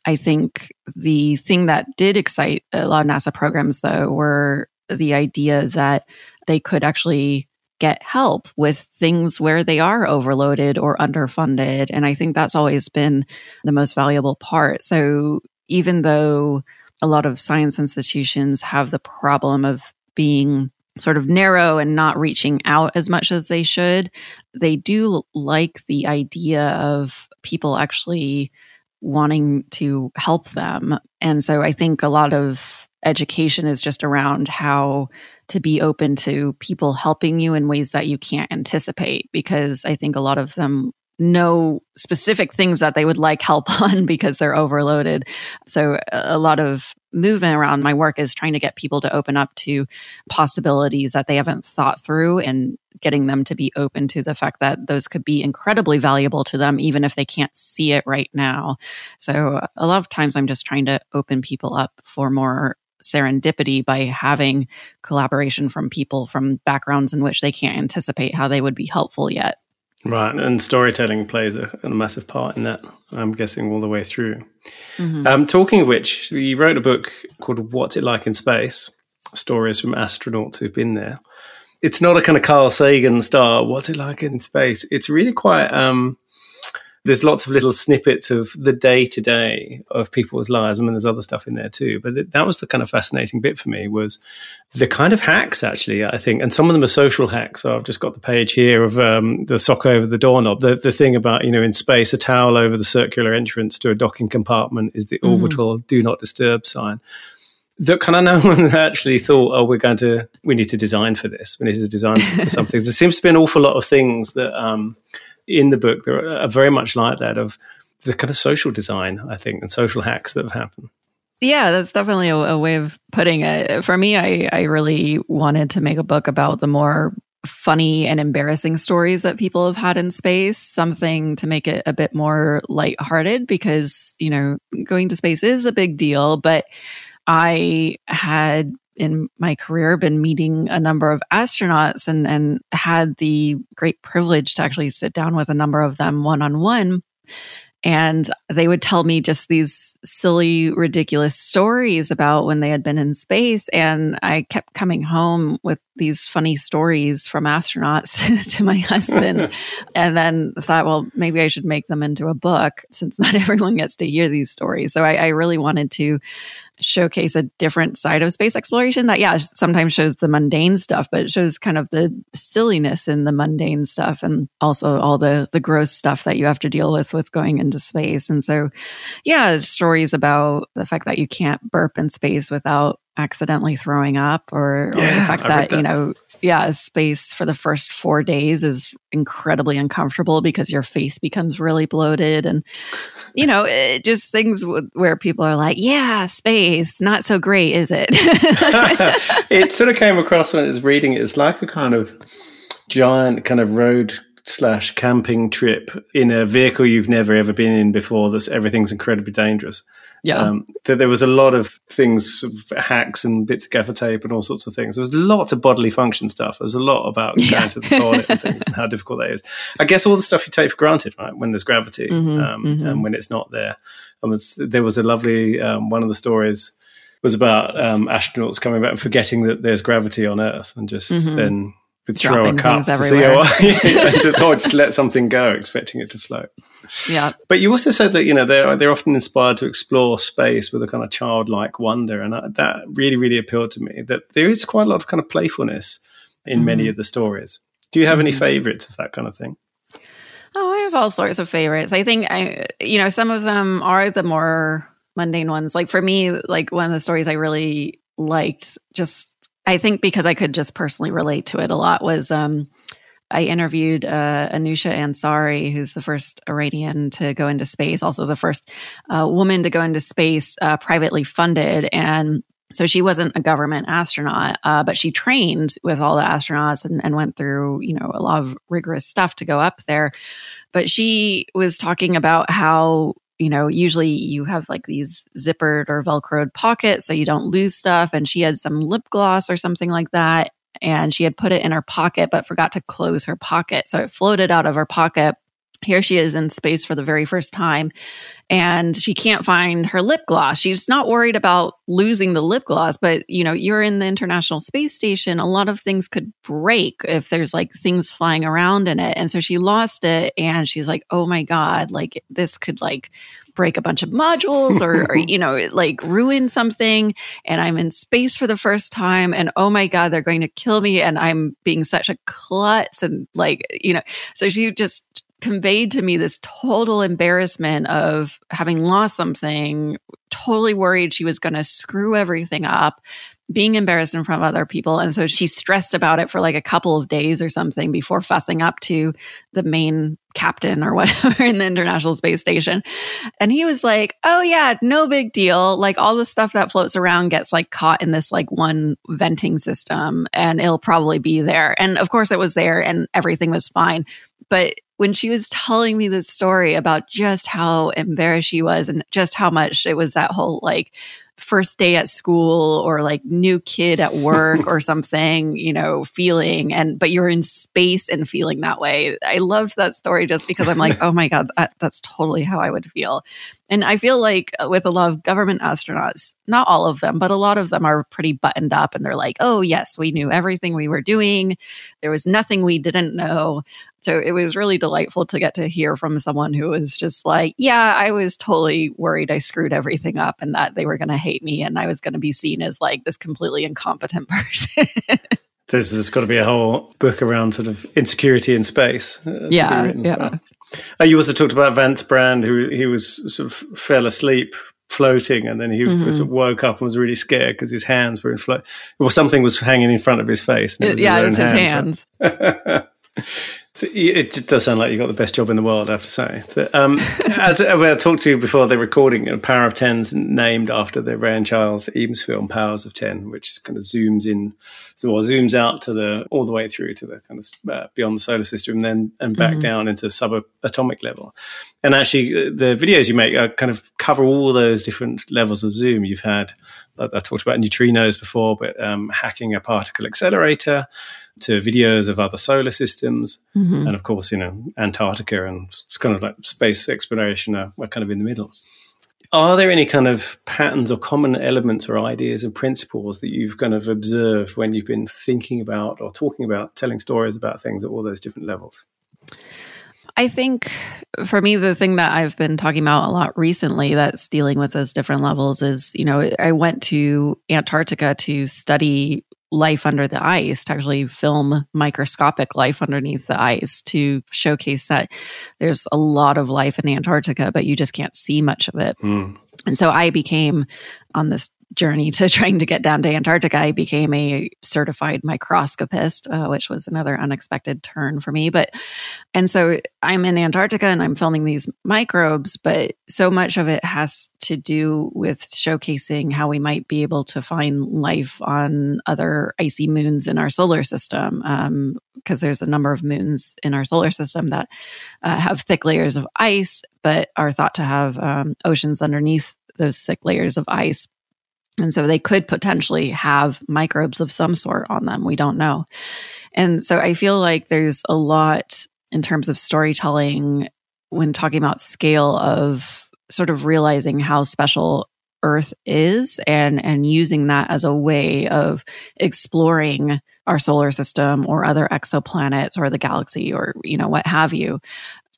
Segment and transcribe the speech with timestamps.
[0.05, 5.13] I think the thing that did excite a lot of NASA programs, though, were the
[5.13, 6.07] idea that
[6.47, 7.47] they could actually
[7.79, 11.89] get help with things where they are overloaded or underfunded.
[11.91, 13.25] And I think that's always been
[13.63, 14.83] the most valuable part.
[14.83, 16.61] So even though
[17.01, 22.19] a lot of science institutions have the problem of being sort of narrow and not
[22.19, 24.11] reaching out as much as they should,
[24.53, 28.51] they do like the idea of people actually
[29.01, 30.97] wanting to help them.
[31.19, 35.09] And so I think a lot of education is just around how
[35.47, 39.95] to be open to people helping you in ways that you can't anticipate because I
[39.95, 40.91] think a lot of them
[41.21, 45.27] know specific things that they would like help on because they're overloaded.
[45.67, 49.37] So a lot of movement around my work is trying to get people to open
[49.37, 49.85] up to
[50.29, 54.59] possibilities that they haven't thought through and getting them to be open to the fact
[54.59, 58.29] that those could be incredibly valuable to them even if they can't see it right
[58.33, 58.77] now.
[59.17, 63.83] So a lot of times I'm just trying to open people up for more serendipity
[63.83, 64.67] by having
[65.01, 69.31] collaboration from people from backgrounds in which they can't anticipate how they would be helpful
[69.31, 69.57] yet.
[70.03, 72.83] Right, and storytelling plays a, a, massive part in that.
[73.11, 74.39] I'm guessing all the way through.
[74.97, 75.27] Mm-hmm.
[75.27, 78.89] Um, talking of which, you wrote a book called "What's It Like in Space:
[79.35, 81.19] Stories from Astronauts Who've Been There."
[81.83, 83.65] It's not a kind of Carl Sagan style.
[83.67, 84.85] What's it like in space?
[84.91, 86.17] It's really quite um,
[87.03, 90.79] there's lots of little snippets of the day to day of people's lives.
[90.79, 93.41] I mean, there's other stuff in there too, but that was the kind of fascinating
[93.41, 94.19] bit for me was
[94.73, 97.63] the kind of hacks actually, I think, and some of them are social hacks.
[97.63, 100.61] So I've just got the page here of um, the sock over the doorknob.
[100.61, 103.89] The, the thing about, you know, in space, a towel over the circular entrance to
[103.89, 105.33] a docking compartment is the mm-hmm.
[105.33, 106.99] orbital do not disturb sign
[107.79, 111.15] that kind of no one actually thought, oh, we're going to, we need to design
[111.15, 111.57] for this.
[111.59, 112.79] We need to design for something.
[112.79, 114.95] there seems to be an awful lot of things that um,
[115.47, 117.57] in the book that are very much like that of
[118.03, 120.89] the kind of social design, I think, and social hacks that have happened.
[121.39, 123.83] Yeah, that's definitely a, a way of putting it.
[123.83, 127.13] For me, I, I really wanted to make a book about the more
[127.45, 131.93] funny and embarrassing stories that people have had in space, something to make it a
[131.93, 136.65] bit more lighthearted because, you know, going to space is a big deal, but
[137.25, 143.57] I had in my career been meeting a number of astronauts and, and had the
[143.75, 147.01] great privilege to actually sit down with a number of them one on one.
[147.83, 152.99] And they would tell me just these silly, ridiculous stories about when they had been
[152.99, 153.69] in space.
[153.69, 159.49] And I kept coming home with these funny stories from astronauts to my husband.
[159.95, 163.77] and then thought, well, maybe I should make them into a book since not everyone
[163.77, 164.93] gets to hear these stories.
[164.93, 166.19] So I, I really wanted to
[166.81, 171.21] showcase a different side of space exploration that yeah sometimes shows the mundane stuff but
[171.21, 175.59] it shows kind of the silliness in the mundane stuff and also all the the
[175.59, 178.29] gross stuff that you have to deal with with going into space.
[178.29, 178.69] And so
[179.23, 184.51] yeah stories about the fact that you can't burp in space without accidentally throwing up
[184.51, 188.23] or, or yeah, the fact that, that, you know yeah space for the first four
[188.23, 192.63] days is incredibly uncomfortable because your face becomes really bloated and
[193.33, 197.73] you know, it, just things w- where people are like, yeah, space, not so great,
[197.73, 198.09] is it?
[199.49, 201.21] it sort of came across when I was reading it.
[201.21, 202.17] It's like a kind of
[202.89, 207.91] giant kind of road slash camping trip in a vehicle you've never ever been in
[207.91, 208.31] before.
[208.31, 209.83] That's everything's incredibly dangerous.
[210.23, 210.37] Yeah.
[210.37, 212.45] Um, that there was a lot of things,
[212.77, 214.95] hacks and bits of gaffer tape and all sorts of things.
[214.95, 216.59] There was lots of bodily function stuff.
[216.59, 217.67] There was a lot about going yeah.
[217.67, 219.41] to the toilet and things and how difficult that is.
[219.79, 221.35] I guess all the stuff you take for granted, right?
[221.35, 222.85] When there's gravity mm-hmm, um, mm-hmm.
[222.85, 223.77] and when it's not there.
[224.21, 226.71] And was, there was a lovely um, one of the stories
[227.23, 231.11] was about um, astronauts coming back and forgetting that there's gravity on Earth and just
[231.11, 231.35] mm-hmm.
[231.35, 231.73] then
[232.15, 236.09] throw a cup to see how, and just, or just let something go, expecting it
[236.11, 236.49] to float.
[237.09, 237.33] Yeah.
[237.47, 240.83] But you also said that you know they're they're often inspired to explore space with
[240.83, 244.01] a kind of childlike wonder, and I, that really really appealed to me.
[244.01, 245.99] That there is quite a lot of kind of playfulness
[246.45, 246.65] in mm-hmm.
[246.65, 247.59] many of the stories.
[247.91, 248.27] Do you have mm-hmm.
[248.27, 249.57] any favorites of that kind of thing?
[250.53, 251.93] Oh, I have all sorts of favorites.
[251.93, 255.75] I think I, you know, some of them are the more mundane ones.
[255.75, 260.25] Like for me, like one of the stories I really liked, just I think because
[260.25, 262.69] I could just personally relate to it a lot was um,
[263.31, 268.35] I interviewed uh, Anousheh Ansari, who's the first Iranian to go into space, also the
[268.35, 268.71] first
[269.09, 271.89] uh, woman to go into space uh, privately funded.
[271.91, 276.85] And so she wasn't a government astronaut, uh, but she trained with all the astronauts
[276.85, 280.11] and, and went through, you know, a lot of rigorous stuff to go up there.
[280.71, 286.03] But she was talking about how you know, usually you have like these zippered or
[286.03, 288.13] velcroed pockets so you don't lose stuff.
[288.13, 290.51] And she had some lip gloss or something like that.
[290.81, 293.87] And she had put it in her pocket, but forgot to close her pocket.
[293.87, 295.35] So it floated out of her pocket.
[295.83, 297.91] Here she is in space for the very first time
[298.51, 300.59] and she can't find her lip gloss.
[300.59, 304.61] She's not worried about losing the lip gloss but you know you're in the international
[304.61, 308.99] space station a lot of things could break if there's like things flying around in
[308.99, 309.17] it.
[309.17, 313.09] And so she lost it and she's like oh my god like this could like
[313.55, 317.13] break a bunch of modules or, or, you know like ruin something
[317.45, 320.47] and i'm in space for the first time and oh my god they're going to
[320.47, 324.01] kill me and i'm being such a klutz and like you know
[324.33, 329.97] so she just conveyed to me this total embarrassment of having lost something,
[330.29, 333.01] totally worried she was going to screw everything up,
[333.51, 334.99] being embarrassed in front of other people.
[334.99, 338.21] And so she stressed about it for like a couple of days or something before
[338.21, 339.13] fussing up to
[339.53, 342.83] the main captain or whatever in the International Space Station.
[343.39, 345.77] And he was like, Oh, yeah, no big deal.
[345.77, 349.59] Like all the stuff that floats around gets like caught in this like one venting
[349.59, 351.79] system and it'll probably be there.
[351.81, 354.05] And of course it was there and everything was fine.
[354.49, 359.03] But when she was telling me this story about just how embarrassed she was and
[359.09, 360.93] just how much it was that whole like
[361.41, 366.73] first day at school or like new kid at work or something, you know, feeling
[366.73, 369.17] and but you're in space and feeling that way.
[369.25, 372.59] I loved that story just because I'm like, oh my god, that, that's totally how
[372.59, 373.23] I would feel.
[373.71, 377.31] And I feel like with a lot of government astronauts, not all of them, but
[377.31, 380.29] a lot of them are pretty buttoned up and they're like, oh, yes, we knew
[380.29, 381.57] everything we were doing.
[382.01, 383.61] There was nothing we didn't know.
[384.01, 387.53] So it was really delightful to get to hear from someone who was just like,
[387.57, 391.17] yeah, I was totally worried I screwed everything up and that they were going to
[391.17, 394.85] hate me and I was going to be seen as like this completely incompetent person.
[395.69, 399.25] there's, there's got to be a whole book around sort of insecurity in space.
[399.25, 399.93] Uh, yeah.
[399.95, 400.37] Yeah.
[400.99, 404.55] Uh, you also talked about Vance Brand, who he was sort of fell asleep
[404.89, 406.09] floating, and then he mm-hmm.
[406.09, 408.65] sort of woke up and was really scared because his hands were in float.
[408.99, 410.79] Well, something was hanging in front of his face.
[410.79, 412.05] It, yeah, it was his hands.
[412.19, 412.87] hands.
[413.73, 416.01] So it does sound like you've got the best job in the world, I have
[416.01, 416.41] to say.
[416.45, 421.01] So, um, as I talked to you before the recording, Power of Ten's named after
[421.01, 424.53] the Ray and Charles Eames film Powers of Ten, which kind of zooms in,
[424.95, 427.87] so well, zooms out to the all the way through to the kind of uh,
[427.95, 429.59] beyond the solar system, and then and back mm-hmm.
[429.61, 431.33] down into the subatomic level.
[431.81, 435.63] And actually, uh, the videos you make uh, kind of cover all those different levels
[435.63, 436.03] of zoom.
[436.03, 436.51] You've had,
[436.97, 440.87] I talked about neutrinos before, but um, hacking a particle accelerator
[441.41, 443.87] to videos of other solar systems, mm-hmm.
[443.87, 447.87] and of course, you know, Antarctica and it's kind of like space exploration are, are
[447.87, 448.51] kind of in the middle.
[449.33, 453.57] Are there any kind of patterns or common elements or ideas and principles that you've
[453.57, 457.85] kind of observed when you've been thinking about or talking about telling stories about things
[457.85, 458.85] at all those different levels?
[460.17, 460.71] I think
[461.25, 464.71] for me, the thing that I've been talking about a lot recently that's dealing with
[464.71, 470.25] those different levels is, you know, I went to Antarctica to study life under the
[470.25, 475.11] ice to actually film microscopic life underneath the ice to showcase that
[475.59, 478.95] there's a lot of life in Antarctica, but you just can't see much of it.
[479.03, 479.37] Mm.
[479.65, 480.65] And so I became
[481.13, 486.27] on this journey to trying to get down to Antarctica, I became a certified microscopist,
[486.29, 488.49] uh, which was another unexpected turn for me.
[488.49, 488.71] But,
[489.33, 493.83] and so I'm in Antarctica and I'm filming these microbes, but so much of it
[493.83, 499.53] has to do with showcasing how we might be able to find life on other
[499.59, 501.39] icy moons in our solar system.
[502.15, 504.69] Because um, there's a number of moons in our solar system that
[505.23, 509.99] uh, have thick layers of ice, but are thought to have um, oceans underneath those
[509.99, 511.07] thick layers of ice.
[511.79, 515.23] And so they could potentially have microbes of some sort on them.
[515.23, 515.85] We don't know.
[516.53, 520.67] And so I feel like there's a lot in terms of storytelling
[521.09, 525.07] when talking about scale of sort of realizing how special
[525.43, 528.85] Earth is and and using that as a way of
[529.17, 534.53] exploring our solar system or other exoplanets or the galaxy or you know what have
[534.53, 534.79] you.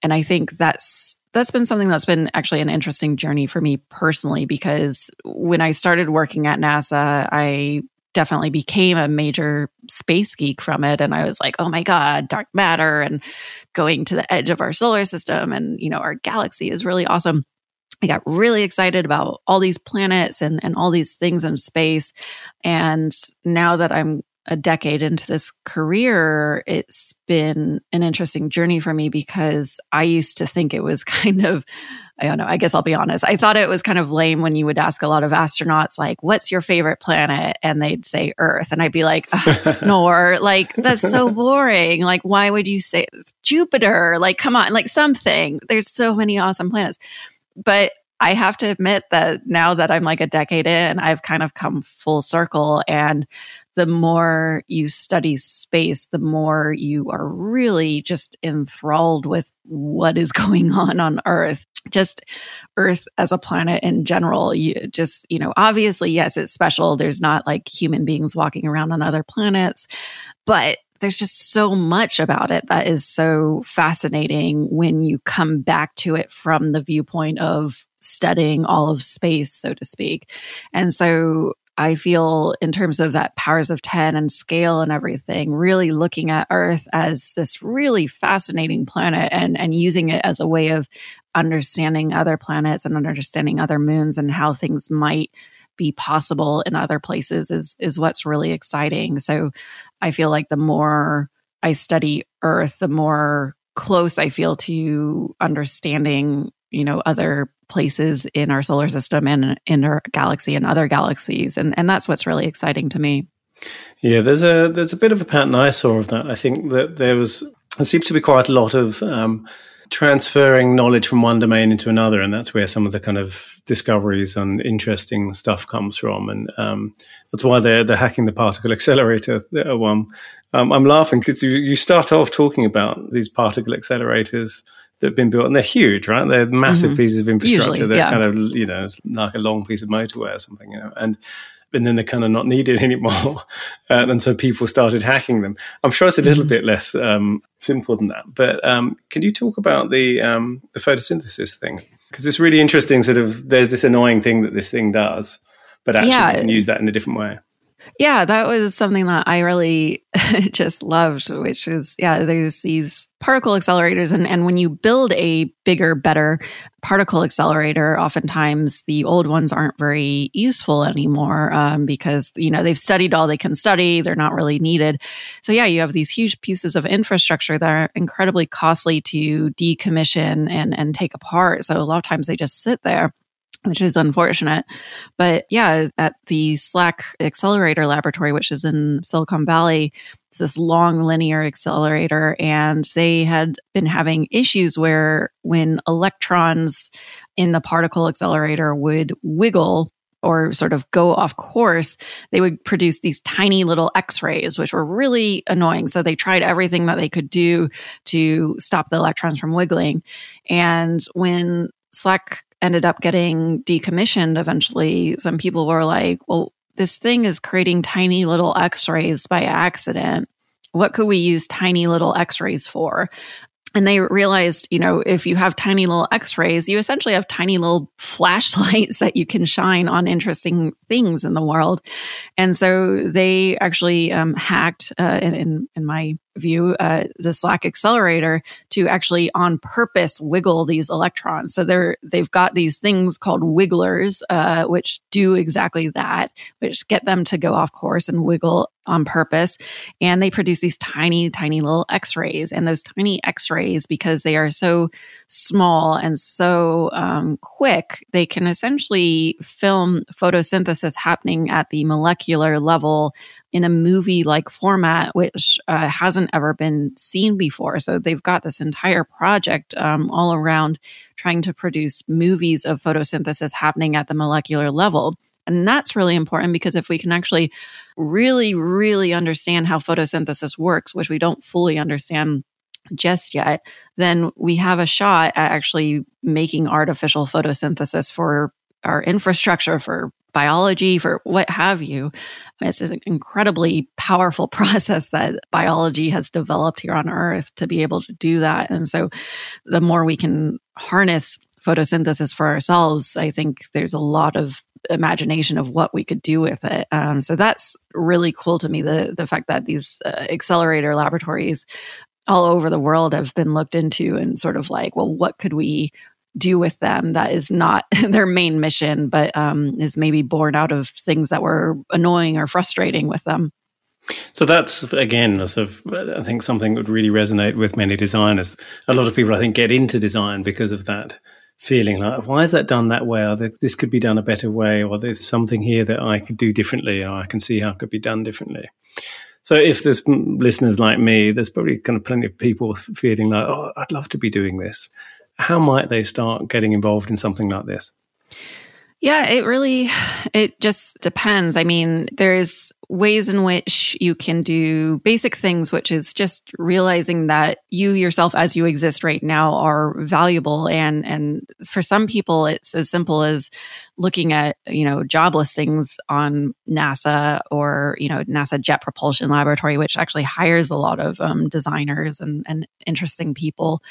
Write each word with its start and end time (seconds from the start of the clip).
And 0.02 0.14
I 0.14 0.22
think 0.22 0.52
that's 0.52 1.18
that's 1.34 1.52
been 1.52 1.66
something 1.66 1.90
that's 1.90 2.06
been 2.06 2.30
actually 2.34 2.62
an 2.62 2.70
interesting 2.70 3.18
journey 3.18 3.48
for 3.48 3.60
me 3.60 3.78
personally 3.78 4.46
because 4.46 5.10
when 5.26 5.62
I 5.62 5.72
started 5.72 6.10
working 6.10 6.48
at 6.48 6.60
NASA, 6.60 7.28
I 7.32 7.82
definitely 8.14 8.52
became 8.52 8.98
a 8.98 9.08
major 9.08 9.70
space 9.90 10.36
geek 10.36 10.62
from 10.62 10.84
it 10.84 11.02
and 11.02 11.14
I 11.16 11.26
was 11.26 11.40
like, 11.40 11.56
"Oh 11.58 11.70
my 11.70 11.82
god, 11.82 12.28
dark 12.28 12.48
matter 12.54 13.02
and 13.02 13.24
going 13.74 14.06
to 14.06 14.16
the 14.16 14.32
edge 14.32 14.52
of 14.52 14.62
our 14.62 14.74
solar 14.74 15.04
system 15.06 15.52
and 15.52 15.80
you 15.80 15.90
know, 15.90 15.98
our 15.98 16.16
galaxy 16.16 16.70
is 16.70 16.86
really 16.86 17.06
awesome." 17.06 17.44
I 18.04 18.08
got 18.08 18.22
really 18.26 18.64
excited 18.64 19.06
about 19.06 19.42
all 19.48 19.60
these 19.60 19.78
planets 19.78 20.42
and 20.42 20.60
and 20.64 20.76
all 20.76 20.92
these 20.92 21.14
things 21.14 21.44
in 21.46 21.58
space 21.58 22.14
and 22.64 23.12
now 23.44 23.78
that 23.78 23.92
I'm 23.92 24.22
a 24.46 24.58
decade 24.58 25.02
into 25.02 25.26
this 25.26 25.52
career, 25.64 26.64
it's 26.68 27.14
been 27.28 27.80
an 27.94 28.04
interesting 28.04 28.50
journey 28.50 28.80
for 28.82 28.94
me 28.94 29.08
because 29.08 29.80
I 29.92 30.04
used 30.04 30.40
to 30.40 30.46
think 30.46 30.74
it 30.74 30.84
was 30.84 31.04
kind 31.06 31.46
of, 31.46 31.64
I 32.20 32.26
don't 32.26 32.38
know, 32.38 32.46
I 32.46 32.58
guess 32.58 32.76
I'll 32.76 32.82
be 32.82 32.94
honest. 32.94 33.24
I 33.26 33.38
thought 33.38 33.56
it 33.56 33.70
was 33.70 33.82
kind 33.82 33.98
of 33.98 34.12
lame 34.12 34.42
when 34.42 34.56
you 34.56 34.66
would 34.66 34.78
ask 34.78 35.02
a 35.02 35.08
lot 35.08 35.24
of 35.24 35.32
astronauts, 35.32 35.98
like, 35.98 36.22
what's 36.22 36.52
your 36.52 36.62
favorite 36.62 37.00
planet? 37.00 37.58
And 37.64 37.82
they'd 37.82 38.06
say 38.06 38.34
Earth. 38.38 38.72
And 38.72 38.82
I'd 38.82 38.92
be 38.92 39.06
like, 39.06 39.30
snore. 39.60 40.40
Like, 40.40 40.76
that's 40.76 41.02
so 41.02 41.30
boring. 41.32 42.02
Like, 42.02 42.24
why 42.24 42.50
would 42.50 42.68
you 42.68 42.82
say 42.82 43.08
Jupiter? 43.44 44.18
Like, 44.20 44.38
come 44.38 44.56
on, 44.56 44.74
like 44.74 44.90
something. 44.90 45.60
There's 45.70 45.90
so 45.90 46.16
many 46.16 46.38
awesome 46.38 46.70
planets. 46.70 46.98
But 47.56 47.94
I 48.20 48.34
have 48.36 48.56
to 48.58 48.68
admit 48.68 49.04
that 49.12 49.42
now 49.46 49.74
that 49.74 49.92
I'm 49.92 50.04
like 50.04 50.22
a 50.22 50.28
decade 50.28 50.66
in, 50.66 50.98
I've 50.98 51.22
kind 51.22 51.44
of 51.44 51.54
come 51.54 51.82
full 51.82 52.22
circle 52.22 52.82
and 52.88 53.28
the 53.76 53.86
more 53.86 54.64
you 54.68 54.88
study 54.88 55.36
space, 55.38 56.08
the 56.08 56.20
more 56.20 56.74
you 56.74 57.10
are 57.10 57.28
really 57.28 58.02
just 58.02 58.38
enthralled 58.44 59.26
with 59.26 59.56
what 59.64 60.18
is 60.18 60.32
going 60.32 60.72
on 60.72 61.00
on 61.00 61.20
Earth. 61.26 61.66
Just 61.90 62.22
Earth 62.78 63.08
as 63.18 63.32
a 63.32 63.38
planet 63.38 63.84
in 63.84 64.06
general. 64.06 64.54
You 64.56 64.88
just, 64.88 65.26
you 65.30 65.40
know, 65.40 65.54
obviously, 65.58 66.12
yes, 66.12 66.38
it's 66.38 66.54
special. 66.54 66.96
There's 66.96 67.20
not 67.20 67.46
like 67.46 67.68
human 67.68 68.06
beings 68.06 68.36
walking 68.36 68.68
around 68.68 68.92
on 68.92 69.02
other 69.02 69.24
planets, 69.24 69.88
but 70.46 70.78
there's 71.02 71.20
just 71.20 71.52
so 71.52 71.76
much 71.76 72.22
about 72.22 72.50
it 72.50 72.66
that 72.68 72.88
is 72.88 73.06
so 73.06 73.62
fascinating 73.66 74.68
when 74.72 75.02
you 75.02 75.20
come 75.20 75.60
back 75.60 75.94
to 75.96 76.16
it 76.16 76.32
from 76.32 76.72
the 76.72 76.82
viewpoint 76.82 77.40
of 77.40 77.86
studying 78.00 78.64
all 78.66 78.90
of 78.90 79.04
space, 79.04 79.54
so 79.54 79.74
to 79.74 79.86
speak. 79.86 80.32
And 80.74 80.94
so 80.94 81.54
I 81.78 81.96
feel 81.96 82.54
in 82.62 82.72
terms 82.72 83.00
of 83.00 83.14
that 83.14 83.36
powers 83.36 83.72
of 83.72 83.82
10 83.82 84.16
and 84.16 84.32
scale 84.32 84.82
and 84.82 84.92
everything, 84.92 85.54
really 85.54 85.92
looking 85.92 86.30
at 86.30 86.48
Earth 86.52 86.88
as 86.94 87.34
this 87.36 87.64
really 87.64 88.06
fascinating 88.06 88.86
planet 88.86 89.30
and, 89.32 89.60
and 89.60 89.74
using 89.74 90.10
it 90.10 90.22
as 90.24 90.40
a 90.40 90.48
way 90.48 90.70
of 90.70 90.88
understanding 91.34 92.14
other 92.14 92.38
planets 92.38 92.86
and 92.86 92.96
understanding 92.96 93.60
other 93.60 93.80
moons 93.80 94.20
and 94.20 94.30
how 94.30 94.54
things 94.54 94.92
might 94.92 95.32
be 95.76 95.92
possible 95.92 96.62
in 96.62 96.76
other 96.76 97.00
places 97.00 97.50
is 97.50 97.76
is 97.80 98.00
what's 98.00 98.26
really 98.26 98.52
exciting. 98.52 99.18
So 99.20 99.50
I 100.02 100.12
feel 100.12 100.30
like 100.30 100.50
the 100.50 100.58
more 100.58 101.30
I 101.64 101.72
study 101.72 102.26
Earth, 102.44 102.78
the 102.80 102.88
more 102.88 103.56
close 103.76 104.20
I 104.20 104.30
feel 104.30 104.56
to 104.58 105.36
understanding, 105.42 106.52
you 106.70 106.84
know, 106.84 107.02
other 107.04 107.52
places 107.74 108.28
in 108.34 108.52
our 108.52 108.62
solar 108.62 108.88
system 108.88 109.28
and 109.28 109.60
in 109.66 109.84
our 109.84 110.02
galaxy 110.12 110.56
and 110.56 110.66
other 110.66 110.88
galaxies. 110.88 111.58
And, 111.58 111.74
and 111.78 111.90
that's 111.90 112.08
what's 112.08 112.28
really 112.28 112.46
exciting 112.46 112.88
to 112.90 113.00
me. 113.00 113.28
Yeah, 114.02 114.22
there's 114.22 114.44
a 114.44 114.68
there's 114.68 114.94
a 114.94 114.98
bit 114.98 115.12
of 115.12 115.22
a 115.22 115.26
pattern 115.26 115.56
I 115.56 115.72
saw 115.72 115.98
of 115.98 116.10
that. 116.10 116.30
I 116.30 116.36
think 116.36 116.72
that 116.72 116.98
there 116.98 117.16
was 117.16 117.44
there 117.78 117.86
seems 117.86 118.06
to 118.06 118.14
be 118.14 118.22
quite 118.22 118.50
a 118.50 118.54
lot 118.54 118.74
of 118.74 119.02
um, 119.04 119.48
transferring 119.90 120.76
knowledge 120.76 121.08
from 121.08 121.22
one 121.22 121.40
domain 121.40 121.72
into 121.72 121.90
another, 121.90 122.22
and 122.22 122.34
that's 122.34 122.54
where 122.54 122.68
some 122.68 122.86
of 122.86 122.92
the 122.92 123.00
kind 123.00 123.18
of 123.18 123.62
discoveries 123.66 124.36
and 124.36 124.60
interesting 124.62 125.34
stuff 125.34 125.66
comes 125.66 125.98
from. 125.98 126.30
And 126.30 126.52
um, 126.58 126.96
that's 127.32 127.44
why 127.44 127.60
they're 127.60 127.84
they're 127.84 127.96
hacking 127.96 128.26
the 128.26 128.34
particle 128.34 128.72
accelerator 128.72 129.42
one. 129.52 130.08
Um, 130.54 130.72
I'm 130.72 130.86
laughing 130.86 131.20
because 131.20 131.42
you, 131.42 131.52
you 131.52 131.76
start 131.76 132.12
off 132.12 132.30
talking 132.30 132.66
about 132.66 133.12
these 133.12 133.30
particle 133.30 133.74
accelerators 133.74 134.62
that 135.04 135.10
have 135.10 135.16
been 135.16 135.30
built, 135.30 135.46
and 135.46 135.54
they're 135.54 135.62
huge, 135.62 136.08
right? 136.08 136.26
They're 136.26 136.46
massive 136.46 136.92
mm-hmm. 136.92 136.98
pieces 136.98 137.20
of 137.20 137.28
infrastructure. 137.28 137.72
Usually, 137.72 137.88
they're 137.88 137.98
yeah. 137.98 138.10
kind 138.10 138.24
of 138.24 138.36
you 138.56 138.66
know 138.66 138.88
like 139.04 139.36
a 139.36 139.38
long 139.38 139.66
piece 139.66 139.82
of 139.82 139.90
motorway 139.90 140.34
or 140.34 140.40
something, 140.40 140.72
you 140.72 140.80
know, 140.80 140.94
and 140.96 141.18
and 141.74 141.86
then 141.86 141.96
they're 141.96 142.06
kind 142.06 142.24
of 142.24 142.32
not 142.32 142.48
needed 142.48 142.78
anymore, 142.82 143.42
uh, 143.90 144.06
and 144.08 144.22
so 144.22 144.34
people 144.34 144.66
started 144.66 145.02
hacking 145.02 145.42
them. 145.42 145.58
I'm 145.84 145.92
sure 145.92 146.08
it's 146.08 146.18
a 146.18 146.22
little 146.22 146.44
mm-hmm. 146.44 146.50
bit 146.50 146.64
less 146.64 146.96
um, 146.96 147.42
simple 147.60 147.98
than 147.98 148.08
that, 148.08 148.24
but 148.34 148.66
um, 148.66 148.96
can 149.10 149.24
you 149.24 149.32
talk 149.34 149.58
about 149.58 149.90
the 149.90 150.22
um, 150.22 150.62
the 150.72 150.80
photosynthesis 150.80 151.58
thing? 151.58 151.82
Because 152.10 152.26
it's 152.26 152.40
really 152.40 152.62
interesting. 152.62 153.04
Sort 153.04 153.18
of, 153.18 153.50
there's 153.50 153.72
this 153.72 153.84
annoying 153.84 154.22
thing 154.22 154.44
that 154.44 154.54
this 154.54 154.72
thing 154.72 154.94
does, 154.94 155.40
but 155.84 155.98
actually 155.98 156.12
yeah. 156.12 156.32
you 156.32 156.40
can 156.40 156.50
use 156.50 156.66
that 156.68 156.80
in 156.80 156.88
a 156.88 156.94
different 156.94 157.20
way. 157.20 157.40
Yeah, 158.00 158.26
that 158.26 158.48
was 158.48 158.76
something 158.76 159.06
that 159.06 159.28
I 159.28 159.40
really 159.40 160.04
just 160.52 160.84
loved, 160.84 161.30
which 161.30 161.68
is, 161.68 161.96
yeah, 162.00 162.24
there's 162.24 162.62
these 162.62 163.10
particle 163.20 163.54
accelerators. 163.54 164.14
And, 164.14 164.28
and 164.28 164.46
when 164.46 164.58
you 164.58 164.70
build 164.70 165.14
a 165.14 165.46
bigger, 165.64 165.96
better 165.96 166.40
particle 166.82 167.24
accelerator, 167.24 167.98
oftentimes 168.00 168.82
the 168.84 169.06
old 169.06 169.28
ones 169.28 169.54
aren't 169.54 169.78
very 169.78 170.30
useful 170.34 170.84
anymore 170.84 171.54
um, 171.54 171.86
because, 171.86 172.32
you 172.36 172.52
know, 172.52 172.64
they've 172.64 172.78
studied 172.78 173.14
all 173.14 173.28
they 173.28 173.38
can 173.38 173.56
study. 173.56 174.02
They're 174.02 174.16
not 174.16 174.34
really 174.34 174.60
needed. 174.60 175.02
So, 175.42 175.52
yeah, 175.52 175.66
you 175.66 175.80
have 175.82 175.94
these 175.94 176.10
huge 176.10 176.42
pieces 176.42 176.76
of 176.76 176.86
infrastructure 176.86 177.58
that 177.58 177.70
are 177.70 177.90
incredibly 177.96 178.46
costly 178.46 179.02
to 179.02 179.52
decommission 179.52 180.50
and, 180.50 180.78
and 180.78 180.94
take 180.94 181.14
apart. 181.14 181.64
So, 181.64 181.78
a 181.78 181.84
lot 181.84 181.98
of 181.98 182.04
times 182.04 182.28
they 182.28 182.36
just 182.36 182.62
sit 182.62 182.82
there 182.84 183.14
which 183.64 183.82
is 183.82 183.96
unfortunate. 183.96 184.66
But 185.18 185.46
yeah, 185.50 185.88
at 185.98 186.16
the 186.28 186.54
SLAC 186.56 187.02
Accelerator 187.20 187.88
Laboratory, 187.88 188.32
which 188.32 188.52
is 188.52 188.64
in 188.64 189.02
Silicon 189.04 189.46
Valley, 189.46 189.94
it's 190.30 190.40
this 190.40 190.58
long 190.58 191.00
linear 191.02 191.44
accelerator, 191.44 192.36
and 192.40 192.86
they 192.96 193.24
had 193.24 193.58
been 193.74 193.86
having 193.86 194.28
issues 194.32 194.78
where 194.78 195.32
when 195.44 195.80
electrons 195.88 196.90
in 197.38 197.52
the 197.52 197.62
particle 197.62 198.08
accelerator 198.08 198.74
would 198.74 199.14
wiggle 199.22 199.92
or 200.24 200.54
sort 200.54 200.74
of 200.74 200.90
go 200.92 201.14
off 201.14 201.36
course, 201.36 201.98
they 202.32 202.42
would 202.42 202.64
produce 202.64 203.02
these 203.02 203.20
tiny 203.22 203.64
little 203.66 203.92
x 203.94 204.24
rays, 204.24 204.58
which 204.58 204.74
were 204.74 204.86
really 204.86 205.44
annoying. 205.48 205.88
So 205.88 206.02
they 206.02 206.16
tried 206.16 206.42
everything 206.42 206.88
that 206.88 206.98
they 206.98 207.10
could 207.10 207.30
do 207.30 207.70
to 208.06 208.56
stop 208.58 208.90
the 208.90 208.96
electrons 208.96 209.38
from 209.38 209.54
wiggling. 209.54 210.02
And 210.50 211.06
when 211.14 211.70
SLAC 211.94 212.40
ended 212.64 212.86
up 212.86 213.02
getting 213.02 213.62
decommissioned 213.64 214.40
eventually, 214.40 215.18
some 215.20 215.38
people 215.38 215.68
were 215.68 215.84
like, 215.84 216.20
well, 216.28 216.54
this 216.76 216.98
thing 216.98 217.26
is 217.26 217.40
creating 217.40 217.84
tiny 217.84 218.26
little 218.26 218.58
x 218.58 218.90
rays 218.90 219.28
by 219.28 219.44
accident. 219.44 220.28
What 220.72 220.94
could 220.94 221.06
we 221.06 221.18
use 221.18 221.48
tiny 221.48 221.86
little 221.86 222.16
x 222.16 222.42
rays 222.42 222.66
for? 222.66 223.10
And 223.76 223.88
they 223.88 224.00
realized, 224.00 224.68
you 224.72 224.80
know, 224.80 225.00
if 225.00 225.26
you 225.26 225.36
have 225.36 225.56
tiny 225.56 225.88
little 225.88 226.08
x 226.12 226.38
rays, 226.38 226.70
you 226.70 226.78
essentially 226.78 227.16
have 227.16 227.28
tiny 227.28 227.58
little 227.58 227.92
flashlights 227.98 229.00
that 229.00 229.16
you 229.16 229.26
can 229.26 229.46
shine 229.46 229.88
on 229.88 230.08
interesting 230.08 230.74
things 230.88 231.26
in 231.26 231.34
the 231.34 231.44
world. 231.44 231.82
And 232.38 232.56
so 232.56 233.04
they 233.04 233.58
actually 233.58 234.12
um, 234.12 234.36
hacked, 234.36 234.94
uh, 234.98 235.20
in, 235.22 235.68
in 235.76 235.86
my 235.86 236.18
view, 236.38 236.76
uh, 236.80 237.06
the 237.18 237.30
SLAC 237.30 237.66
accelerator, 237.66 238.42
to 238.72 238.88
actually 238.88 239.32
on 239.36 239.58
purpose 239.60 240.20
wiggle 240.22 240.66
these 240.66 240.90
electrons. 240.90 241.54
So 241.54 241.64
they're 241.64 241.98
they've 242.04 242.30
got 242.32 242.56
these 242.56 242.80
things 242.80 243.18
called 243.18 243.44
wigglers, 243.44 244.24
uh, 244.30 244.66
which 244.66 245.02
do 245.12 245.36
exactly 245.36 245.90
that, 245.90 246.32
which 246.60 246.88
get 246.88 247.06
them 247.06 247.24
to 247.26 247.38
go 247.38 247.54
off 247.54 247.72
course 247.72 248.10
and 248.10 248.24
wiggle 248.24 248.70
on 248.86 249.06
purpose. 249.06 249.58
And 250.02 250.22
they 250.22 250.32
produce 250.32 250.60
these 250.60 250.78
tiny, 250.78 251.30
tiny 251.30 251.62
little 251.62 251.86
X 251.90 252.16
rays. 252.16 252.52
And 252.52 252.68
those 252.68 252.84
tiny 252.84 253.24
X 253.24 253.50
rays, 253.50 253.86
because 253.86 254.24
they 254.24 254.36
are 254.36 254.52
so 254.52 254.90
small 255.28 255.96
and 255.96 256.18
so 256.18 256.90
um, 256.94 257.38
quick, 257.38 258.06
they 258.12 258.26
can 258.26 258.48
essentially 258.48 259.38
film 259.42 260.04
photosynthesis 260.14 260.96
happening 260.98 261.50
at 261.50 261.70
the 261.70 261.86
molecular 261.86 262.60
level 262.60 263.14
in 263.54 263.64
a 263.64 263.70
movie 263.70 264.24
like 264.24 264.50
format, 264.50 265.16
which 265.16 265.60
uh, 265.68 265.88
hasn't 265.88 266.32
ever 266.34 266.56
been 266.56 266.92
seen 266.98 267.38
before. 267.38 267.80
So 267.80 268.00
they've 268.00 268.22
got 268.22 268.42
this 268.42 268.60
entire 268.60 269.04
project 269.04 269.76
um, 269.78 270.10
all 270.10 270.34
around 270.34 270.80
trying 271.16 271.44
to 271.44 271.54
produce 271.54 272.02
movies 272.08 272.66
of 272.66 272.82
photosynthesis 272.82 273.54
happening 273.54 273.96
at 273.96 274.08
the 274.08 274.16
molecular 274.16 274.72
level. 274.72 275.16
And 275.46 275.68
that's 275.68 275.96
really 275.96 276.16
important 276.16 276.52
because 276.52 276.76
if 276.76 276.90
we 276.90 276.98
can 276.98 277.12
actually 277.12 277.52
really, 277.96 278.56
really 278.56 279.14
understand 279.14 279.68
how 279.68 279.78
photosynthesis 279.78 280.58
works, 280.58 280.96
which 280.96 281.10
we 281.10 281.20
don't 281.20 281.44
fully 281.44 281.78
understand 281.78 282.44
just 282.96 283.36
yet, 283.36 283.66
then 283.98 284.32
we 284.36 284.56
have 284.56 284.80
a 284.80 284.86
shot 284.86 285.34
at 285.36 285.52
actually 285.52 286.06
making 286.24 286.68
artificial 286.68 287.28
photosynthesis 287.28 288.12
for 288.12 288.52
our 288.84 289.04
infrastructure, 289.04 289.80
for 289.80 290.12
biology, 290.34 290.98
for 290.98 291.22
what 291.24 291.50
have 291.50 291.82
you. 291.82 292.12
It's 292.62 292.82
an 292.82 293.00
incredibly 293.06 293.90
powerful 293.98 294.48
process 294.50 295.10
that 295.10 295.36
biology 295.52 296.10
has 296.10 296.30
developed 296.30 296.82
here 296.82 296.94
on 296.94 297.10
Earth 297.10 297.54
to 297.56 297.68
be 297.68 297.84
able 297.84 298.02
to 298.02 298.14
do 298.14 298.42
that. 298.42 298.70
And 298.70 298.88
so 298.88 299.10
the 299.66 299.82
more 299.82 300.04
we 300.06 300.18
can 300.18 300.60
harness 300.78 301.38
photosynthesis 301.66 302.36
for 302.36 302.48
ourselves, 302.48 303.16
I 303.16 303.32
think 303.32 303.60
there's 303.74 303.94
a 303.94 304.00
lot 304.00 304.36
of 304.36 304.62
imagination 304.90 305.58
of 305.58 305.70
what 305.70 305.94
we 305.94 306.04
could 306.04 306.22
do 306.22 306.42
with 306.42 306.66
it. 306.66 306.88
Um, 306.92 307.22
so 307.22 307.36
that's 307.36 307.76
really 307.94 308.34
cool 308.34 308.60
to 308.60 308.68
me. 308.68 308.82
The 308.82 309.14
the 309.16 309.26
fact 309.26 309.48
that 309.48 309.66
these 309.66 310.02
uh, 310.04 310.10
accelerator 310.10 310.94
laboratories 310.94 311.66
all 312.28 312.46
over 312.46 312.70
the 312.70 312.80
world 312.80 313.14
have 313.14 313.34
been 313.34 313.54
looked 313.54 313.76
into 313.76 314.16
and 314.16 314.40
sort 314.40 314.58
of 314.58 314.70
like, 314.70 314.96
well, 314.96 315.14
what 315.14 315.38
could 315.38 315.54
we 315.54 315.92
do 316.38 316.58
with 316.58 316.78
them 316.80 317.14
that 317.14 317.32
is 317.32 317.52
not 317.52 317.86
their 318.10 318.26
main 318.26 318.60
mission, 318.60 319.10
but 319.10 319.36
um, 319.36 319.80
is 319.80 319.98
maybe 319.98 320.22
born 320.22 320.56
out 320.56 320.72
of 320.72 320.90
things 320.90 321.30
that 321.30 321.42
were 321.42 321.78
annoying 321.92 322.38
or 322.38 322.48
frustrating 322.48 323.08
with 323.08 323.24
them. 323.24 323.52
So 324.34 324.46
that's 324.46 324.92
again, 324.92 325.48
sort 325.48 325.70
of, 325.70 325.82
I 325.94 326.24
think 326.24 326.44
something 326.44 326.74
that 326.74 326.82
would 326.82 326.90
really 326.90 327.10
resonate 327.10 327.56
with 327.56 327.78
many 327.78 327.96
designers. 327.96 328.56
A 328.88 328.94
lot 328.94 329.08
of 329.08 329.16
people, 329.16 329.34
I 329.34 329.40
think, 329.40 329.56
get 329.56 329.72
into 329.72 329.98
design 329.98 330.44
because 330.44 330.74
of 330.74 330.86
that 330.86 331.18
feeling 331.58 332.00
like, 332.00 332.28
why 332.28 332.44
is 332.44 332.52
that 332.52 332.68
done 332.68 332.90
that 332.90 333.08
way? 333.08 333.26
Or 333.26 333.38
this 333.38 333.76
could 333.76 333.90
be 333.90 334.00
done 334.00 334.18
a 334.18 334.24
better 334.24 334.52
way, 334.52 334.84
or 334.84 335.00
there's 335.00 335.26
something 335.26 335.62
here 335.62 335.86
that 335.86 336.02
I 336.02 336.20
could 336.20 336.36
do 336.36 336.52
differently, 336.52 337.04
or 337.04 337.12
I 337.12 337.26
can 337.26 337.40
see 337.40 337.62
how 337.62 337.70
it 337.70 337.80
could 337.80 337.90
be 337.90 338.00
done 338.00 338.24
differently. 338.24 338.70
So 339.44 339.56
if 339.56 339.84
there's 339.84 340.02
listeners 340.08 340.80
like 340.80 341.00
me, 341.00 341.32
there's 341.32 341.50
probably 341.50 341.78
kind 341.78 341.98
of 341.98 342.06
plenty 342.06 342.28
of 342.28 342.38
people 342.38 342.76
feeling 342.76 343.30
like, 343.30 343.46
oh, 343.48 343.72
I'd 343.76 343.92
love 343.92 344.10
to 344.10 344.18
be 344.18 344.30
doing 344.30 344.58
this. 344.58 344.90
How 345.38 345.60
might 345.60 345.90
they 345.90 346.04
start 346.04 346.48
getting 346.48 346.74
involved 346.74 347.10
in 347.10 347.18
something 347.18 347.50
like 347.50 347.66
this? 347.66 347.92
Yeah, 349.02 349.28
it 349.30 349.46
really 349.46 349.90
it 350.34 350.60
just 350.62 351.02
depends. 351.02 351.58
I 351.58 351.66
mean, 351.66 352.08
there's 352.14 352.72
ways 352.90 353.30
in 353.30 353.44
which 353.44 353.98
you 354.02 354.16
can 354.16 354.44
do 354.44 355.00
basic 355.00 355.36
things, 355.36 355.72
which 355.72 355.92
is 355.92 356.14
just 356.14 356.52
realizing 356.58 357.28
that 357.28 357.60
you 357.70 357.92
yourself 357.92 358.36
as 358.36 358.56
you 358.56 358.66
exist 358.66 359.04
right 359.04 359.24
now 359.24 359.54
are 359.56 359.96
valuable. 360.00 360.68
And, 360.68 361.06
and 361.06 361.48
for 361.70 361.82
some 361.82 362.08
people, 362.08 362.46
it's 362.46 362.76
as 362.76 362.90
simple 362.90 363.24
as 363.24 363.50
looking 363.98 364.34
at, 364.34 364.58
you 364.68 364.86
know, 364.86 365.04
job 365.04 365.36
listings 365.36 365.98
on 366.10 366.54
NASA 366.70 367.42
or, 367.52 367.96
you 368.00 368.10
know, 368.10 368.24
NASA 368.24 368.60
Jet 368.60 368.82
Propulsion 368.82 369.30
Laboratory, 369.30 369.78
which 369.78 369.98
actually 369.98 370.24
hires 370.24 370.70
a 370.70 370.78
lot 370.78 371.00
of 371.00 371.22
um, 371.22 371.50
designers 371.50 372.20
and, 372.20 372.46
and 372.48 372.68
interesting 372.86 373.34
people. 373.34 373.82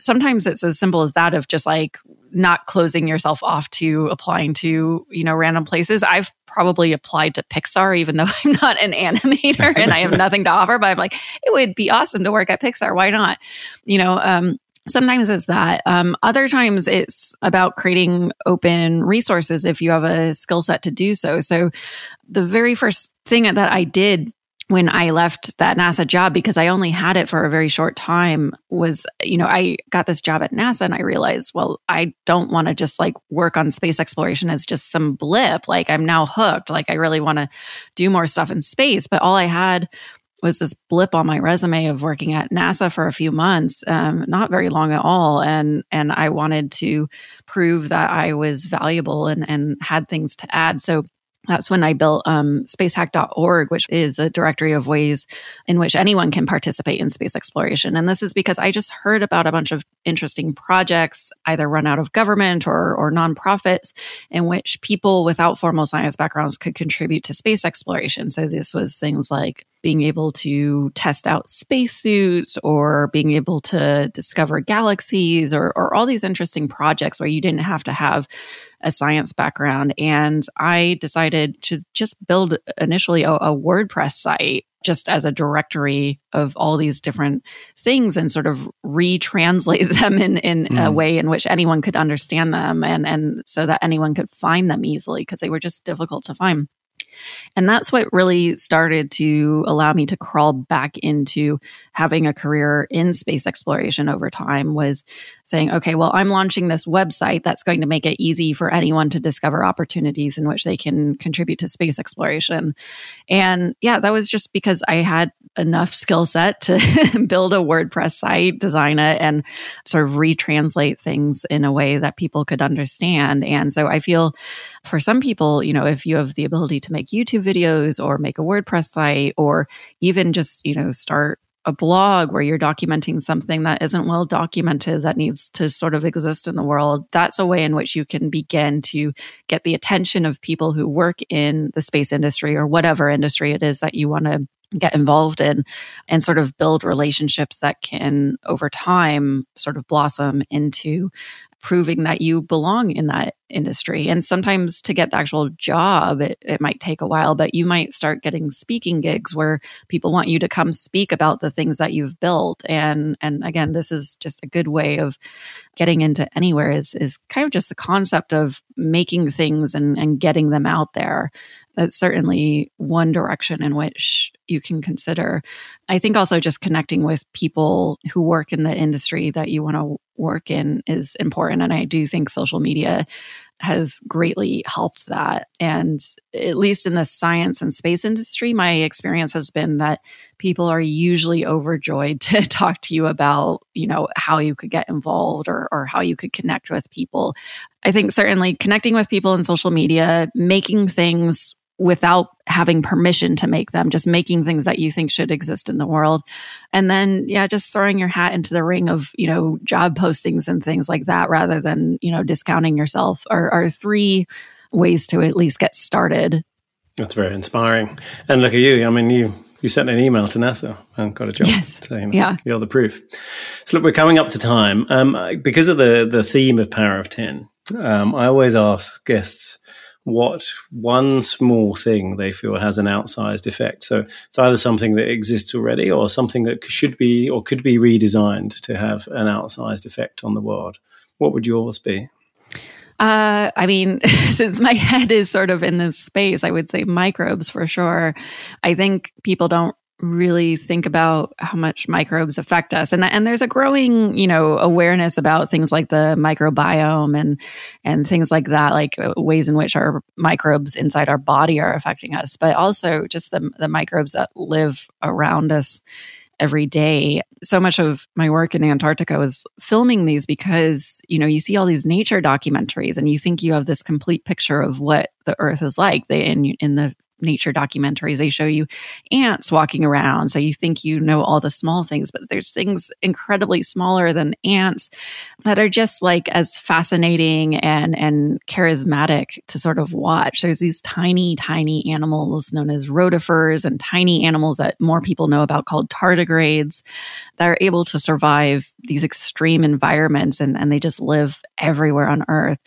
Sometimes 0.00 0.46
it's 0.46 0.64
as 0.64 0.78
simple 0.78 1.02
as 1.02 1.12
that 1.12 1.34
of 1.34 1.48
just 1.48 1.66
like 1.66 1.98
not 2.32 2.66
closing 2.66 3.06
yourself 3.06 3.42
off 3.42 3.68
to 3.70 4.08
applying 4.08 4.54
to, 4.54 5.06
you 5.10 5.24
know, 5.24 5.34
random 5.34 5.64
places. 5.64 6.02
I've 6.02 6.30
probably 6.52 6.92
applied 6.92 7.34
to 7.34 7.42
Pixar, 7.42 7.98
even 7.98 8.16
though 8.16 8.26
I'm 8.44 8.52
not 8.52 8.80
an 8.80 8.92
animator 8.92 9.72
and 9.76 9.90
I 9.90 10.00
have 10.00 10.16
nothing 10.16 10.44
to 10.44 10.50
offer, 10.50 10.78
but 10.78 10.86
I'm 10.86 10.98
like, 10.98 11.14
it 11.42 11.52
would 11.52 11.74
be 11.74 11.90
awesome 11.90 12.24
to 12.24 12.32
work 12.32 12.50
at 12.50 12.60
Pixar. 12.60 12.94
Why 12.94 13.10
not? 13.10 13.38
You 13.84 13.98
know, 13.98 14.18
um, 14.22 14.58
sometimes 14.88 15.28
it's 15.28 15.46
that. 15.46 15.82
Um, 15.86 16.16
other 16.22 16.48
times 16.48 16.88
it's 16.88 17.34
about 17.42 17.76
creating 17.76 18.32
open 18.46 19.02
resources 19.02 19.64
if 19.64 19.80
you 19.80 19.90
have 19.90 20.04
a 20.04 20.34
skill 20.34 20.62
set 20.62 20.82
to 20.82 20.90
do 20.90 21.14
so. 21.14 21.40
So 21.40 21.70
the 22.28 22.44
very 22.44 22.74
first 22.74 23.14
thing 23.24 23.42
that 23.42 23.72
I 23.72 23.84
did 23.84 24.32
when 24.68 24.88
I 24.88 25.10
left 25.10 25.58
that 25.58 25.76
NASA 25.76 26.06
job 26.06 26.32
because 26.32 26.56
I 26.56 26.68
only 26.68 26.90
had 26.90 27.16
it 27.16 27.28
for 27.28 27.44
a 27.44 27.50
very 27.50 27.68
short 27.68 27.96
time 27.96 28.54
was, 28.70 29.06
you 29.22 29.36
know, 29.36 29.46
I 29.46 29.76
got 29.90 30.06
this 30.06 30.20
job 30.20 30.42
at 30.42 30.52
NASA 30.52 30.82
and 30.82 30.94
I 30.94 31.02
realized, 31.02 31.52
well, 31.54 31.80
I 31.88 32.14
don't 32.26 32.50
want 32.50 32.68
to 32.68 32.74
just 32.74 32.98
like 32.98 33.14
work 33.30 33.56
on 33.56 33.70
space 33.70 34.00
exploration 34.00 34.50
as 34.50 34.64
just 34.64 34.90
some 34.90 35.14
blip. 35.14 35.68
Like 35.68 35.90
I'm 35.90 36.06
now 36.06 36.26
hooked. 36.26 36.70
Like 36.70 36.86
I 36.88 36.94
really 36.94 37.20
want 37.20 37.38
to 37.38 37.48
do 37.96 38.08
more 38.08 38.26
stuff 38.26 38.50
in 38.50 38.62
space. 38.62 39.06
But 39.06 39.22
all 39.22 39.34
I 39.34 39.44
had 39.44 39.88
was 40.42 40.58
this 40.58 40.74
blip 40.88 41.14
on 41.14 41.26
my 41.26 41.38
resume 41.38 41.86
of 41.86 42.02
working 42.02 42.32
at 42.32 42.50
NASA 42.50 42.92
for 42.92 43.06
a 43.06 43.12
few 43.12 43.30
months, 43.30 43.84
um, 43.86 44.24
not 44.26 44.50
very 44.50 44.68
long 44.68 44.92
at 44.92 45.04
all, 45.04 45.40
and 45.40 45.84
and 45.92 46.10
I 46.10 46.30
wanted 46.30 46.72
to 46.72 47.08
prove 47.46 47.90
that 47.90 48.10
I 48.10 48.32
was 48.32 48.64
valuable 48.64 49.28
and 49.28 49.48
and 49.48 49.76
had 49.80 50.08
things 50.08 50.34
to 50.36 50.54
add. 50.54 50.82
So 50.82 51.04
that's 51.48 51.68
when 51.68 51.82
I 51.82 51.92
built 51.92 52.22
um, 52.26 52.64
spacehack.org, 52.66 53.70
which 53.70 53.88
is 53.88 54.18
a 54.18 54.30
directory 54.30 54.72
of 54.72 54.86
ways 54.86 55.26
in 55.66 55.78
which 55.78 55.96
anyone 55.96 56.30
can 56.30 56.46
participate 56.46 57.00
in 57.00 57.10
space 57.10 57.34
exploration. 57.34 57.96
And 57.96 58.08
this 58.08 58.22
is 58.22 58.32
because 58.32 58.58
I 58.58 58.70
just 58.70 58.90
heard 58.90 59.22
about 59.22 59.46
a 59.46 59.52
bunch 59.52 59.72
of 59.72 59.84
interesting 60.04 60.54
projects, 60.54 61.32
either 61.46 61.68
run 61.68 61.86
out 61.86 61.98
of 61.98 62.12
government 62.12 62.66
or, 62.66 62.94
or 62.94 63.10
nonprofits, 63.10 63.92
in 64.30 64.46
which 64.46 64.80
people 64.80 65.24
without 65.24 65.58
formal 65.58 65.86
science 65.86 66.16
backgrounds 66.16 66.58
could 66.58 66.74
contribute 66.74 67.24
to 67.24 67.34
space 67.34 67.64
exploration. 67.64 68.30
So 68.30 68.46
this 68.46 68.74
was 68.74 68.98
things 68.98 69.30
like 69.30 69.66
being 69.82 70.02
able 70.02 70.30
to 70.30 70.90
test 70.90 71.26
out 71.26 71.48
spacesuits 71.48 72.56
or 72.62 73.08
being 73.08 73.32
able 73.32 73.60
to 73.60 74.08
discover 74.14 74.60
galaxies 74.60 75.52
or, 75.52 75.72
or 75.74 75.92
all 75.92 76.06
these 76.06 76.24
interesting 76.24 76.68
projects 76.68 77.18
where 77.18 77.28
you 77.28 77.40
didn't 77.40 77.60
have 77.60 77.82
to 77.84 77.92
have 77.92 78.28
a 78.80 78.90
science 78.90 79.32
background. 79.32 79.94
And 79.98 80.46
I 80.56 80.98
decided 81.00 81.60
to 81.64 81.82
just 81.94 82.24
build 82.26 82.58
initially 82.78 83.24
a, 83.24 83.32
a 83.32 83.56
WordPress 83.56 84.12
site 84.12 84.66
just 84.82 85.08
as 85.08 85.24
a 85.24 85.32
directory 85.32 86.20
of 86.32 86.56
all 86.56 86.76
these 86.76 87.00
different 87.00 87.44
things 87.78 88.16
and 88.16 88.30
sort 88.30 88.46
of 88.46 88.68
retranslate 88.84 89.88
them 90.00 90.18
in, 90.18 90.38
in 90.38 90.66
mm. 90.66 90.86
a 90.86 90.90
way 90.90 91.18
in 91.18 91.28
which 91.28 91.46
anyone 91.46 91.82
could 91.82 91.96
understand 91.96 92.52
them 92.52 92.84
and, 92.84 93.06
and 93.06 93.42
so 93.46 93.66
that 93.66 93.80
anyone 93.82 94.14
could 94.14 94.30
find 94.30 94.70
them 94.70 94.84
easily 94.84 95.22
because 95.22 95.40
they 95.40 95.50
were 95.50 95.60
just 95.60 95.84
difficult 95.84 96.24
to 96.24 96.34
find. 96.34 96.68
And 97.56 97.68
that's 97.68 97.92
what 97.92 98.12
really 98.12 98.56
started 98.56 99.10
to 99.12 99.64
allow 99.66 99.92
me 99.92 100.06
to 100.06 100.16
crawl 100.16 100.52
back 100.52 100.98
into 100.98 101.58
having 101.92 102.26
a 102.26 102.34
career 102.34 102.86
in 102.90 103.12
space 103.12 103.46
exploration 103.46 104.08
over 104.08 104.30
time 104.30 104.74
was 104.74 105.04
saying, 105.44 105.70
okay, 105.70 105.94
well, 105.94 106.10
I'm 106.14 106.28
launching 106.28 106.68
this 106.68 106.86
website 106.86 107.42
that's 107.42 107.62
going 107.62 107.80
to 107.80 107.86
make 107.86 108.06
it 108.06 108.22
easy 108.22 108.52
for 108.52 108.72
anyone 108.72 109.10
to 109.10 109.20
discover 109.20 109.64
opportunities 109.64 110.38
in 110.38 110.48
which 110.48 110.64
they 110.64 110.76
can 110.76 111.16
contribute 111.16 111.58
to 111.60 111.68
space 111.68 111.98
exploration. 111.98 112.74
And 113.28 113.74
yeah, 113.80 113.98
that 114.00 114.12
was 114.12 114.28
just 114.28 114.52
because 114.52 114.82
I 114.88 114.96
had 114.96 115.32
enough 115.56 115.94
skill 115.94 116.26
set 116.26 116.60
to 116.62 116.78
build 117.26 117.52
a 117.52 117.58
WordPress 117.58 118.12
site, 118.12 118.58
design 118.58 118.98
it, 118.98 119.20
and 119.20 119.44
sort 119.86 120.04
of 120.04 120.10
retranslate 120.12 120.98
things 120.98 121.44
in 121.50 121.64
a 121.64 121.72
way 121.72 121.98
that 121.98 122.16
people 122.16 122.44
could 122.44 122.62
understand. 122.62 123.44
And 123.44 123.72
so 123.72 123.86
I 123.86 124.00
feel 124.00 124.34
for 124.84 124.98
some 124.98 125.20
people, 125.20 125.62
you 125.62 125.72
know, 125.72 125.86
if 125.86 126.06
you 126.06 126.16
have 126.16 126.34
the 126.34 126.44
ability 126.44 126.80
to 126.80 126.92
make 126.92 127.08
YouTube 127.08 127.44
videos 127.44 128.02
or 128.02 128.18
make 128.18 128.38
a 128.38 128.42
WordPress 128.42 128.90
site 128.90 129.34
or 129.36 129.68
even 130.00 130.32
just, 130.32 130.64
you 130.64 130.74
know, 130.74 130.90
start 130.90 131.38
a 131.64 131.72
blog 131.72 132.32
where 132.32 132.42
you're 132.42 132.58
documenting 132.58 133.20
something 133.20 133.62
that 133.62 133.82
isn't 133.82 134.08
well 134.08 134.24
documented 134.24 135.02
that 135.02 135.16
needs 135.16 135.48
to 135.50 135.68
sort 135.68 135.94
of 135.94 136.04
exist 136.04 136.48
in 136.48 136.56
the 136.56 136.62
world, 136.62 137.06
that's 137.12 137.38
a 137.38 137.46
way 137.46 137.62
in 137.62 137.76
which 137.76 137.94
you 137.94 138.04
can 138.04 138.30
begin 138.30 138.82
to 138.82 139.12
get 139.46 139.62
the 139.62 139.74
attention 139.74 140.26
of 140.26 140.40
people 140.40 140.72
who 140.72 140.88
work 140.88 141.20
in 141.28 141.70
the 141.74 141.80
space 141.80 142.10
industry 142.10 142.56
or 142.56 142.66
whatever 142.66 143.08
industry 143.08 143.52
it 143.52 143.62
is 143.62 143.80
that 143.80 143.94
you 143.94 144.08
want 144.08 144.24
to 144.24 144.46
get 144.78 144.94
involved 144.94 145.40
in 145.40 145.64
and 146.08 146.22
sort 146.22 146.38
of 146.38 146.56
build 146.56 146.84
relationships 146.84 147.58
that 147.60 147.80
can 147.82 148.36
over 148.44 148.70
time 148.70 149.46
sort 149.56 149.76
of 149.76 149.86
blossom 149.86 150.42
into 150.50 151.10
proving 151.62 152.02
that 152.02 152.20
you 152.20 152.42
belong 152.42 152.90
in 152.90 153.06
that 153.06 153.36
industry. 153.48 154.08
And 154.08 154.22
sometimes 154.22 154.82
to 154.82 154.94
get 154.94 155.12
the 155.12 155.16
actual 155.16 155.48
job, 155.50 156.20
it, 156.20 156.36
it 156.42 156.60
might 156.60 156.80
take 156.80 157.00
a 157.00 157.06
while, 157.06 157.36
but 157.36 157.54
you 157.54 157.64
might 157.64 157.94
start 157.94 158.22
getting 158.22 158.50
speaking 158.50 159.00
gigs 159.00 159.34
where 159.34 159.60
people 159.86 160.12
want 160.12 160.26
you 160.26 160.40
to 160.40 160.48
come 160.48 160.72
speak 160.72 161.12
about 161.12 161.38
the 161.38 161.50
things 161.50 161.78
that 161.78 161.92
you've 161.92 162.18
built. 162.18 162.64
And 162.68 163.16
and 163.20 163.44
again, 163.44 163.70
this 163.70 163.92
is 163.92 164.16
just 164.18 164.42
a 164.42 164.48
good 164.48 164.66
way 164.66 164.98
of 164.98 165.16
getting 165.76 166.00
into 166.00 166.28
anywhere 166.36 166.72
is 166.72 166.94
is 166.94 167.18
kind 167.28 167.44
of 167.44 167.52
just 167.52 167.68
the 167.68 167.76
concept 167.76 168.32
of 168.32 168.60
making 168.76 169.30
things 169.30 169.74
and, 169.74 169.96
and 169.98 170.18
getting 170.18 170.50
them 170.50 170.66
out 170.66 170.94
there 170.94 171.30
that's 171.76 171.96
certainly 171.96 172.70
one 172.76 173.12
direction 173.12 173.62
in 173.62 173.74
which 173.74 174.32
you 174.46 174.60
can 174.60 174.82
consider. 174.82 175.42
I 175.88 175.98
think 175.98 176.16
also 176.16 176.40
just 176.40 176.60
connecting 176.60 177.02
with 177.02 177.30
people 177.32 177.98
who 178.12 178.22
work 178.22 178.52
in 178.52 178.62
the 178.62 178.74
industry 178.74 179.30
that 179.30 179.48
you 179.48 179.62
want 179.62 179.76
to 179.76 179.96
work 180.16 180.50
in 180.50 180.82
is 180.86 181.16
important. 181.16 181.62
And 181.62 181.72
I 181.72 181.84
do 181.84 182.06
think 182.06 182.28
social 182.28 182.60
media 182.60 183.06
has 183.60 184.00
greatly 184.08 184.64
helped 184.66 185.06
that. 185.06 185.48
And 185.60 186.00
at 186.34 186.56
least 186.56 186.86
in 186.86 186.94
the 186.94 187.04
science 187.04 187.62
and 187.62 187.72
space 187.72 188.04
industry, 188.04 188.52
my 188.52 188.72
experience 188.72 189.32
has 189.32 189.50
been 189.50 189.78
that 189.78 190.00
people 190.38 190.66
are 190.66 190.80
usually 190.80 191.46
overjoyed 191.46 192.20
to 192.22 192.42
talk 192.42 192.80
to 192.82 192.94
you 192.94 193.06
about, 193.06 193.60
you 193.72 193.86
know, 193.86 194.08
how 194.16 194.38
you 194.38 194.54
could 194.54 194.70
get 194.70 194.88
involved 194.88 195.48
or, 195.48 195.68
or 195.70 195.86
how 195.86 196.00
you 196.00 196.16
could 196.16 196.32
connect 196.32 196.70
with 196.70 196.90
people. 196.90 197.34
I 197.84 197.92
think 197.92 198.12
certainly 198.12 198.54
connecting 198.54 198.94
with 198.94 199.08
people 199.08 199.34
in 199.34 199.44
social 199.44 199.70
media, 199.70 200.28
making 200.34 200.88
things 200.88 201.54
without 201.78 202.28
having 202.46 202.82
permission 202.82 203.34
to 203.36 203.46
make 203.46 203.72
them, 203.72 203.90
just 203.90 204.06
making 204.06 204.44
things 204.44 204.64
that 204.66 204.78
you 204.78 204.92
think 204.92 205.10
should 205.10 205.30
exist 205.30 205.68
in 205.68 205.78
the 205.78 205.86
world. 205.86 206.22
And 206.72 206.88
then, 206.88 207.24
yeah, 207.28 207.46
just 207.46 207.72
throwing 207.72 207.98
your 207.98 208.08
hat 208.08 208.34
into 208.34 208.54
the 208.54 208.62
ring 208.62 208.88
of, 208.88 209.10
you 209.16 209.26
know, 209.26 209.58
job 209.64 209.96
postings 209.96 210.48
and 210.48 210.62
things 210.62 210.88
like 210.88 211.06
that 211.06 211.30
rather 211.30 211.60
than, 211.60 211.98
you 212.00 212.12
know, 212.12 212.22
discounting 212.22 212.76
yourself 212.76 213.24
are, 213.30 213.50
are 213.50 213.70
three 213.70 214.26
ways 214.70 215.06
to 215.08 215.22
at 215.22 215.36
least 215.36 215.58
get 215.58 215.74
started. 215.74 216.44
That's 216.96 217.14
very 217.14 217.34
inspiring. 217.34 217.98
And 218.28 218.42
look 218.42 218.54
at 218.54 218.60
you. 218.60 218.86
I 218.86 218.90
mean, 218.90 219.10
you 219.10 219.32
you 219.62 219.68
sent 219.68 219.88
an 219.88 219.98
email 219.98 220.28
to 220.28 220.38
NASA 220.38 220.76
and 220.96 221.14
got 221.14 221.28
a 221.28 221.32
job. 221.32 221.46
Yes. 221.46 221.86
So, 221.86 221.96
you 221.96 222.06
know, 222.06 222.12
yeah. 222.12 222.36
You're 222.44 222.58
the 222.58 222.66
proof. 222.66 223.00
So 223.64 223.76
look, 223.76 223.84
we're 223.84 223.92
coming 223.92 224.18
up 224.18 224.28
to 224.30 224.38
time. 224.38 224.86
Um, 224.90 225.40
because 225.42 225.68
of 225.68 225.78
the 225.78 226.06
the 226.08 226.22
theme 226.22 226.58
of 226.58 226.70
Power 226.70 226.98
of 226.98 227.08
Ten, 227.08 227.48
um, 227.76 228.14
I 228.14 228.26
always 228.26 228.54
ask 228.54 229.04
guests 229.06 229.58
what 230.04 230.50
one 230.70 231.22
small 231.22 231.74
thing 231.74 232.16
they 232.16 232.32
feel 232.32 232.58
has 232.58 232.78
an 232.78 232.86
outsized 232.86 233.46
effect. 233.46 233.84
So 233.84 234.04
it's 234.26 234.38
either 234.38 234.56
something 234.56 234.96
that 234.96 235.10
exists 235.10 235.54
already 235.54 235.90
or 235.90 236.08
something 236.08 236.42
that 236.44 236.64
should 236.64 236.98
be 236.98 237.30
or 237.30 237.42
could 237.42 237.62
be 237.62 237.78
redesigned 237.78 238.60
to 238.62 238.76
have 238.76 239.06
an 239.08 239.26
outsized 239.26 239.86
effect 239.86 240.24
on 240.24 240.34
the 240.34 240.40
world. 240.40 240.78
What 241.18 241.32
would 241.32 241.46
yours 241.46 241.78
be? 241.78 242.08
Uh, 242.98 243.50
I 243.56 243.66
mean, 243.66 244.00
since 244.06 244.60
my 244.60 244.72
head 244.74 245.12
is 245.12 245.30
sort 245.30 245.50
of 245.50 245.62
in 245.62 245.78
this 245.78 245.98
space, 245.98 246.44
I 246.44 246.50
would 246.50 246.70
say 246.70 246.84
microbes 246.84 247.50
for 247.50 247.66
sure. 247.66 248.14
I 248.62 248.74
think 248.74 249.12
people 249.22 249.48
don't 249.48 249.76
really 250.02 250.56
think 250.56 250.84
about 250.84 251.32
how 251.38 251.56
much 251.56 251.88
microbes 251.88 252.36
affect 252.36 252.74
us. 252.74 252.92
And 252.92 253.04
and 253.04 253.26
there's 253.26 253.40
a 253.40 253.46
growing 253.46 254.18
you 254.18 254.26
know 254.26 254.58
awareness 254.58 255.16
about 255.16 255.50
things 255.50 255.70
like 255.70 255.88
the 255.88 256.16
microbiome 256.18 257.18
and 257.18 257.40
and 257.84 258.06
things 258.06 258.30
like 258.30 258.46
that 258.46 258.72
like 258.72 258.98
uh, 258.98 259.14
ways 259.16 259.48
in 259.48 259.56
which 259.56 259.76
our 259.76 260.02
microbes 260.16 260.74
inside 260.74 261.08
our 261.08 261.18
body 261.18 261.60
are 261.60 261.72
affecting 261.72 262.14
us 262.14 262.36
but 262.36 262.56
also 262.56 263.06
just 263.06 263.30
the 263.30 263.50
the 263.58 263.68
microbes 263.68 264.12
that 264.12 264.30
live 264.34 264.88
around 265.02 265.52
us 265.52 265.80
every 266.40 266.66
day. 266.66 267.22
So 267.44 267.60
much 267.60 267.78
of 267.78 268.08
my 268.16 268.28
work 268.28 268.56
in 268.56 268.64
antarctica 268.64 269.16
was 269.16 269.44
filming 269.60 270.04
these 270.04 270.26
because 270.26 271.00
you 271.06 271.18
know 271.18 271.26
you 271.26 271.38
see 271.38 271.56
all 271.56 271.66
these 271.66 271.86
nature 271.86 272.20
documentaries 272.20 272.98
and 272.98 273.08
you 273.08 273.18
think 273.18 273.42
you 273.42 273.52
have 273.52 273.66
this 273.66 273.82
complete 273.82 274.24
picture 274.24 274.60
of 274.60 274.80
what 274.80 275.10
the 275.24 275.36
earth 275.38 275.62
is 275.62 275.78
like 275.78 276.08
they 276.08 276.24
in 276.24 276.44
in 276.58 276.74
the 276.74 276.94
nature 277.22 277.52
documentaries, 277.52 278.18
they 278.18 278.30
show 278.30 278.46
you 278.46 278.66
ants 279.10 279.52
walking 279.52 279.84
around. 279.84 280.28
So 280.28 280.38
you 280.38 280.52
think 280.52 280.84
you 280.84 281.00
know 281.00 281.22
all 281.22 281.40
the 281.40 281.50
small 281.50 281.84
things, 281.84 282.10
but 282.10 282.22
there's 282.28 282.52
things 282.52 282.90
incredibly 283.02 283.62
smaller 283.62 284.12
than 284.12 284.34
ants 284.44 284.90
that 285.44 285.58
are 285.58 285.68
just 285.68 286.02
like 286.02 286.28
as 286.28 286.58
fascinating 286.58 287.56
and, 287.56 287.96
and 287.98 288.44
charismatic 288.46 289.38
to 289.48 289.58
sort 289.58 289.78
of 289.78 289.92
watch. 289.92 290.42
There's 290.42 290.58
these 290.58 290.80
tiny, 290.82 291.36
tiny 291.36 291.90
animals 291.90 292.52
known 292.52 292.70
as 292.70 292.88
rotifers 292.88 293.64
and 293.64 293.78
tiny 293.78 294.24
animals 294.24 294.58
that 294.58 294.80
more 294.80 295.00
people 295.00 295.28
know 295.28 295.42
about 295.42 295.66
called 295.66 295.88
tardigrades 295.88 296.82
that 297.36 297.46
are 297.46 297.58
able 297.60 297.84
to 297.86 297.98
survive 297.98 298.72
these 298.80 299.04
extreme 299.04 299.64
environments 299.64 300.40
and, 300.40 300.56
and 300.56 300.70
they 300.70 300.80
just 300.80 301.00
live 301.00 301.40
everywhere 301.58 302.08
on 302.08 302.24
Earth. 302.28 302.58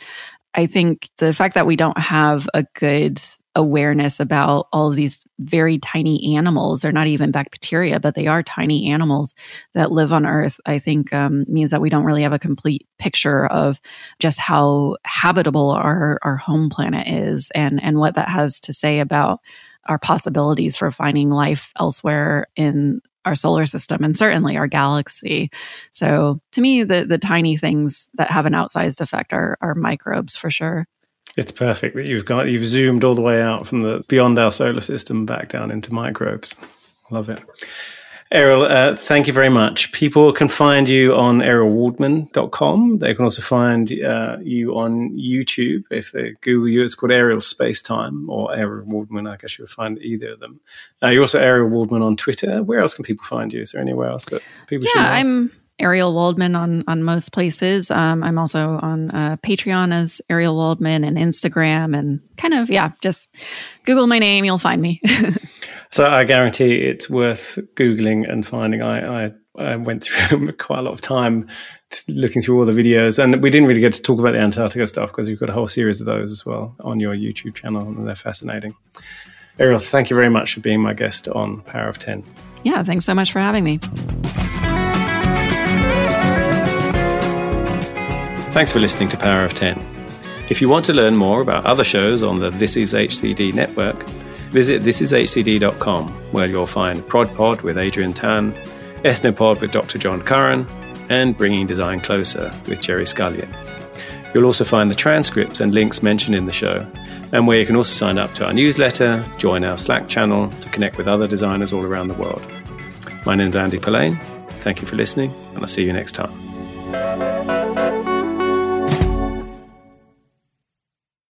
I 0.53 0.67
think 0.67 1.09
the 1.17 1.33
fact 1.33 1.55
that 1.55 1.67
we 1.67 1.75
don't 1.75 1.97
have 1.97 2.47
a 2.53 2.65
good 2.75 3.19
awareness 3.55 4.19
about 4.19 4.67
all 4.71 4.89
of 4.89 4.95
these 4.95 5.25
very 5.39 5.79
tiny 5.79 6.35
animals. 6.35 6.81
They're 6.81 6.91
not 6.91 7.07
even 7.07 7.31
bacteria, 7.31 7.99
but 7.99 8.15
they 8.15 8.27
are 8.27 8.43
tiny 8.43 8.91
animals 8.91 9.33
that 9.73 9.91
live 9.91 10.11
on 10.13 10.25
Earth, 10.25 10.59
I 10.65 10.79
think 10.79 11.13
um, 11.13 11.45
means 11.47 11.71
that 11.71 11.81
we 11.81 11.89
don't 11.89 12.05
really 12.05 12.23
have 12.23 12.33
a 12.33 12.39
complete 12.39 12.87
picture 12.99 13.45
of 13.45 13.79
just 14.19 14.39
how 14.39 14.97
habitable 15.05 15.71
our, 15.71 16.19
our 16.21 16.37
home 16.37 16.69
planet 16.69 17.07
is 17.07 17.51
and, 17.55 17.81
and 17.81 17.97
what 17.97 18.15
that 18.15 18.29
has 18.29 18.59
to 18.61 18.73
say 18.73 18.99
about 18.99 19.39
our 19.85 19.99
possibilities 19.99 20.75
for 20.75 20.91
finding 20.91 21.29
life 21.29 21.71
elsewhere 21.79 22.47
in 22.55 23.01
our 23.25 23.35
solar 23.35 23.65
system 23.65 24.03
and 24.03 24.15
certainly 24.15 24.55
our 24.55 24.67
galaxy. 24.67 25.49
So 25.91 26.39
to 26.51 26.61
me, 26.61 26.83
the 26.83 27.05
the 27.05 27.17
tiny 27.17 27.57
things 27.57 28.09
that 28.15 28.29
have 28.29 28.45
an 28.45 28.53
outsized 28.53 29.01
effect 29.01 29.33
are, 29.33 29.57
are 29.61 29.75
microbes 29.75 30.35
for 30.35 30.51
sure. 30.51 30.87
It's 31.35 31.51
perfect 31.51 31.95
that 31.95 32.05
you've 32.05 32.25
got 32.25 32.47
you've 32.47 32.63
zoomed 32.63 33.03
all 33.03 33.15
the 33.15 33.21
way 33.21 33.41
out 33.41 33.67
from 33.67 33.81
the 33.81 34.03
beyond 34.07 34.39
our 34.39 34.51
solar 34.51 34.81
system 34.81 35.25
back 35.25 35.49
down 35.49 35.71
into 35.71 35.93
microbes. 35.93 36.55
Love 37.11 37.29
it. 37.29 37.41
Ariel, 38.31 38.63
uh, 38.63 38.95
thank 38.95 39.27
you 39.27 39.33
very 39.33 39.49
much. 39.49 39.91
People 39.91 40.33
can 40.33 40.47
find 40.47 40.89
you 40.89 41.15
on 41.15 41.39
arielwaldman.com. 41.39 42.97
They 42.97 43.13
can 43.13 43.23
also 43.23 43.41
find 43.43 43.91
uh, 44.01 44.37
you 44.41 44.75
on 44.77 45.11
YouTube. 45.11 45.83
If 45.91 46.11
they 46.11 46.31
Google 46.41 46.67
you, 46.67 46.83
it's 46.83 46.95
called 46.95 47.11
Ariel 47.11 47.39
Space 47.39 47.83
Time 47.83 48.27
or 48.29 48.55
Ariel 48.55 48.85
Waldman. 48.87 49.27
I 49.27 49.37
guess 49.37 49.59
you'll 49.59 49.67
find 49.67 49.99
either 49.99 50.31
of 50.31 50.39
them. 50.39 50.59
Uh, 51.03 51.09
you're 51.09 51.21
also 51.21 51.39
Ariel 51.39 51.69
Waldman 51.69 52.01
on 52.01 52.15
Twitter. 52.15 52.63
Where 52.63 52.79
else 52.79 52.95
can 52.95 53.05
people 53.05 53.25
find 53.25 53.53
you? 53.53 53.61
Is 53.61 53.73
there 53.73 53.81
anywhere 53.81 54.09
else 54.09 54.25
that 54.25 54.41
people 54.65 54.87
yeah, 54.87 54.91
should 54.91 55.01
know? 55.01 55.07
I'm 55.07 55.51
Ariel 55.79 56.13
Waldman 56.13 56.55
on 56.55 56.83
on 56.87 57.03
most 57.03 57.33
places. 57.33 57.91
Um, 57.91 58.23
I'm 58.23 58.37
also 58.37 58.79
on 58.81 59.11
uh, 59.11 59.37
Patreon 59.37 59.93
as 59.93 60.21
Ariel 60.29 60.55
Waldman 60.55 61.03
and 61.03 61.17
Instagram 61.17 61.97
and 61.97 62.21
kind 62.37 62.53
of 62.53 62.69
yeah, 62.69 62.91
just 63.01 63.29
Google 63.85 64.07
my 64.07 64.19
name, 64.19 64.45
you'll 64.45 64.57
find 64.57 64.81
me. 64.81 65.01
so 65.91 66.05
I 66.05 66.23
guarantee 66.23 66.75
it's 66.75 67.09
worth 67.09 67.59
googling 67.75 68.29
and 68.29 68.45
finding. 68.45 68.81
I, 68.81 69.25
I 69.25 69.31
I 69.57 69.75
went 69.75 70.03
through 70.03 70.51
quite 70.57 70.79
a 70.79 70.81
lot 70.81 70.93
of 70.93 71.01
time 71.01 71.47
looking 72.09 72.41
through 72.41 72.59
all 72.59 72.65
the 72.65 72.71
videos, 72.71 73.21
and 73.21 73.41
we 73.41 73.49
didn't 73.49 73.67
really 73.67 73.81
get 73.81 73.93
to 73.93 74.01
talk 74.01 74.19
about 74.19 74.31
the 74.31 74.39
Antarctica 74.39 74.87
stuff 74.87 75.11
because 75.11 75.29
you've 75.29 75.39
got 75.39 75.49
a 75.49 75.53
whole 75.53 75.67
series 75.67 75.99
of 75.99 76.05
those 76.05 76.31
as 76.31 76.45
well 76.45 76.75
on 76.81 76.99
your 76.99 77.15
YouTube 77.15 77.55
channel, 77.55 77.87
and 77.87 78.07
they're 78.07 78.15
fascinating. 78.15 78.75
Ariel, 79.59 79.79
thank 79.79 80.09
you 80.09 80.15
very 80.15 80.29
much 80.29 80.53
for 80.53 80.59
being 80.59 80.81
my 80.81 80.93
guest 80.93 81.27
on 81.29 81.61
Power 81.61 81.87
of 81.87 81.97
Ten. 81.97 82.23
Yeah, 82.63 82.83
thanks 82.83 83.05
so 83.05 83.13
much 83.13 83.31
for 83.31 83.39
having 83.39 83.63
me. 83.63 83.79
Thanks 88.55 88.71
for 88.71 88.79
listening 88.79 89.09
to 89.09 89.17
Power 89.17 89.43
of 89.43 89.53
10. 89.53 89.77
If 90.49 90.61
you 90.61 90.69
want 90.69 90.85
to 90.85 90.93
learn 90.93 91.17
more 91.17 91.41
about 91.41 91.65
other 91.65 91.83
shows 91.83 92.23
on 92.23 92.37
the 92.37 92.51
This 92.51 92.77
Is 92.77 92.93
HCD 92.93 93.53
network, 93.53 94.03
visit 94.49 94.81
thisishcd.com, 94.81 96.07
where 96.31 96.47
you'll 96.47 96.65
find 96.65 97.01
ProdPod 97.01 97.63
with 97.63 97.77
Adrian 97.77 98.13
Tan, 98.13 98.53
Ethnopod 99.03 99.59
with 99.59 99.73
Dr. 99.73 99.97
John 99.97 100.21
Curran, 100.21 100.65
and 101.09 101.35
Bringing 101.35 101.67
Design 101.67 101.99
Closer 101.99 102.49
with 102.65 102.79
Gerry 102.79 103.05
Scullion. 103.05 103.53
You'll 104.33 104.45
also 104.45 104.63
find 104.63 104.89
the 104.89 104.95
transcripts 104.95 105.59
and 105.59 105.73
links 105.73 106.01
mentioned 106.01 106.37
in 106.37 106.45
the 106.45 106.53
show, 106.53 106.89
and 107.33 107.47
where 107.47 107.59
you 107.59 107.65
can 107.65 107.75
also 107.75 107.91
sign 107.91 108.17
up 108.17 108.33
to 108.35 108.45
our 108.45 108.53
newsletter, 108.53 109.25
join 109.37 109.65
our 109.65 109.75
Slack 109.75 110.07
channel 110.07 110.49
to 110.49 110.69
connect 110.69 110.97
with 110.97 111.09
other 111.09 111.27
designers 111.27 111.73
all 111.73 111.83
around 111.83 112.07
the 112.07 112.13
world. 112.13 112.41
My 113.25 113.35
name 113.35 113.49
is 113.49 113.55
Andy 113.57 113.79
Polaine. 113.79 114.15
Thank 114.61 114.79
you 114.79 114.87
for 114.87 114.95
listening, 114.95 115.33
and 115.49 115.57
I'll 115.57 115.67
see 115.67 115.83
you 115.83 115.91
next 115.91 116.13
time. 116.13 117.64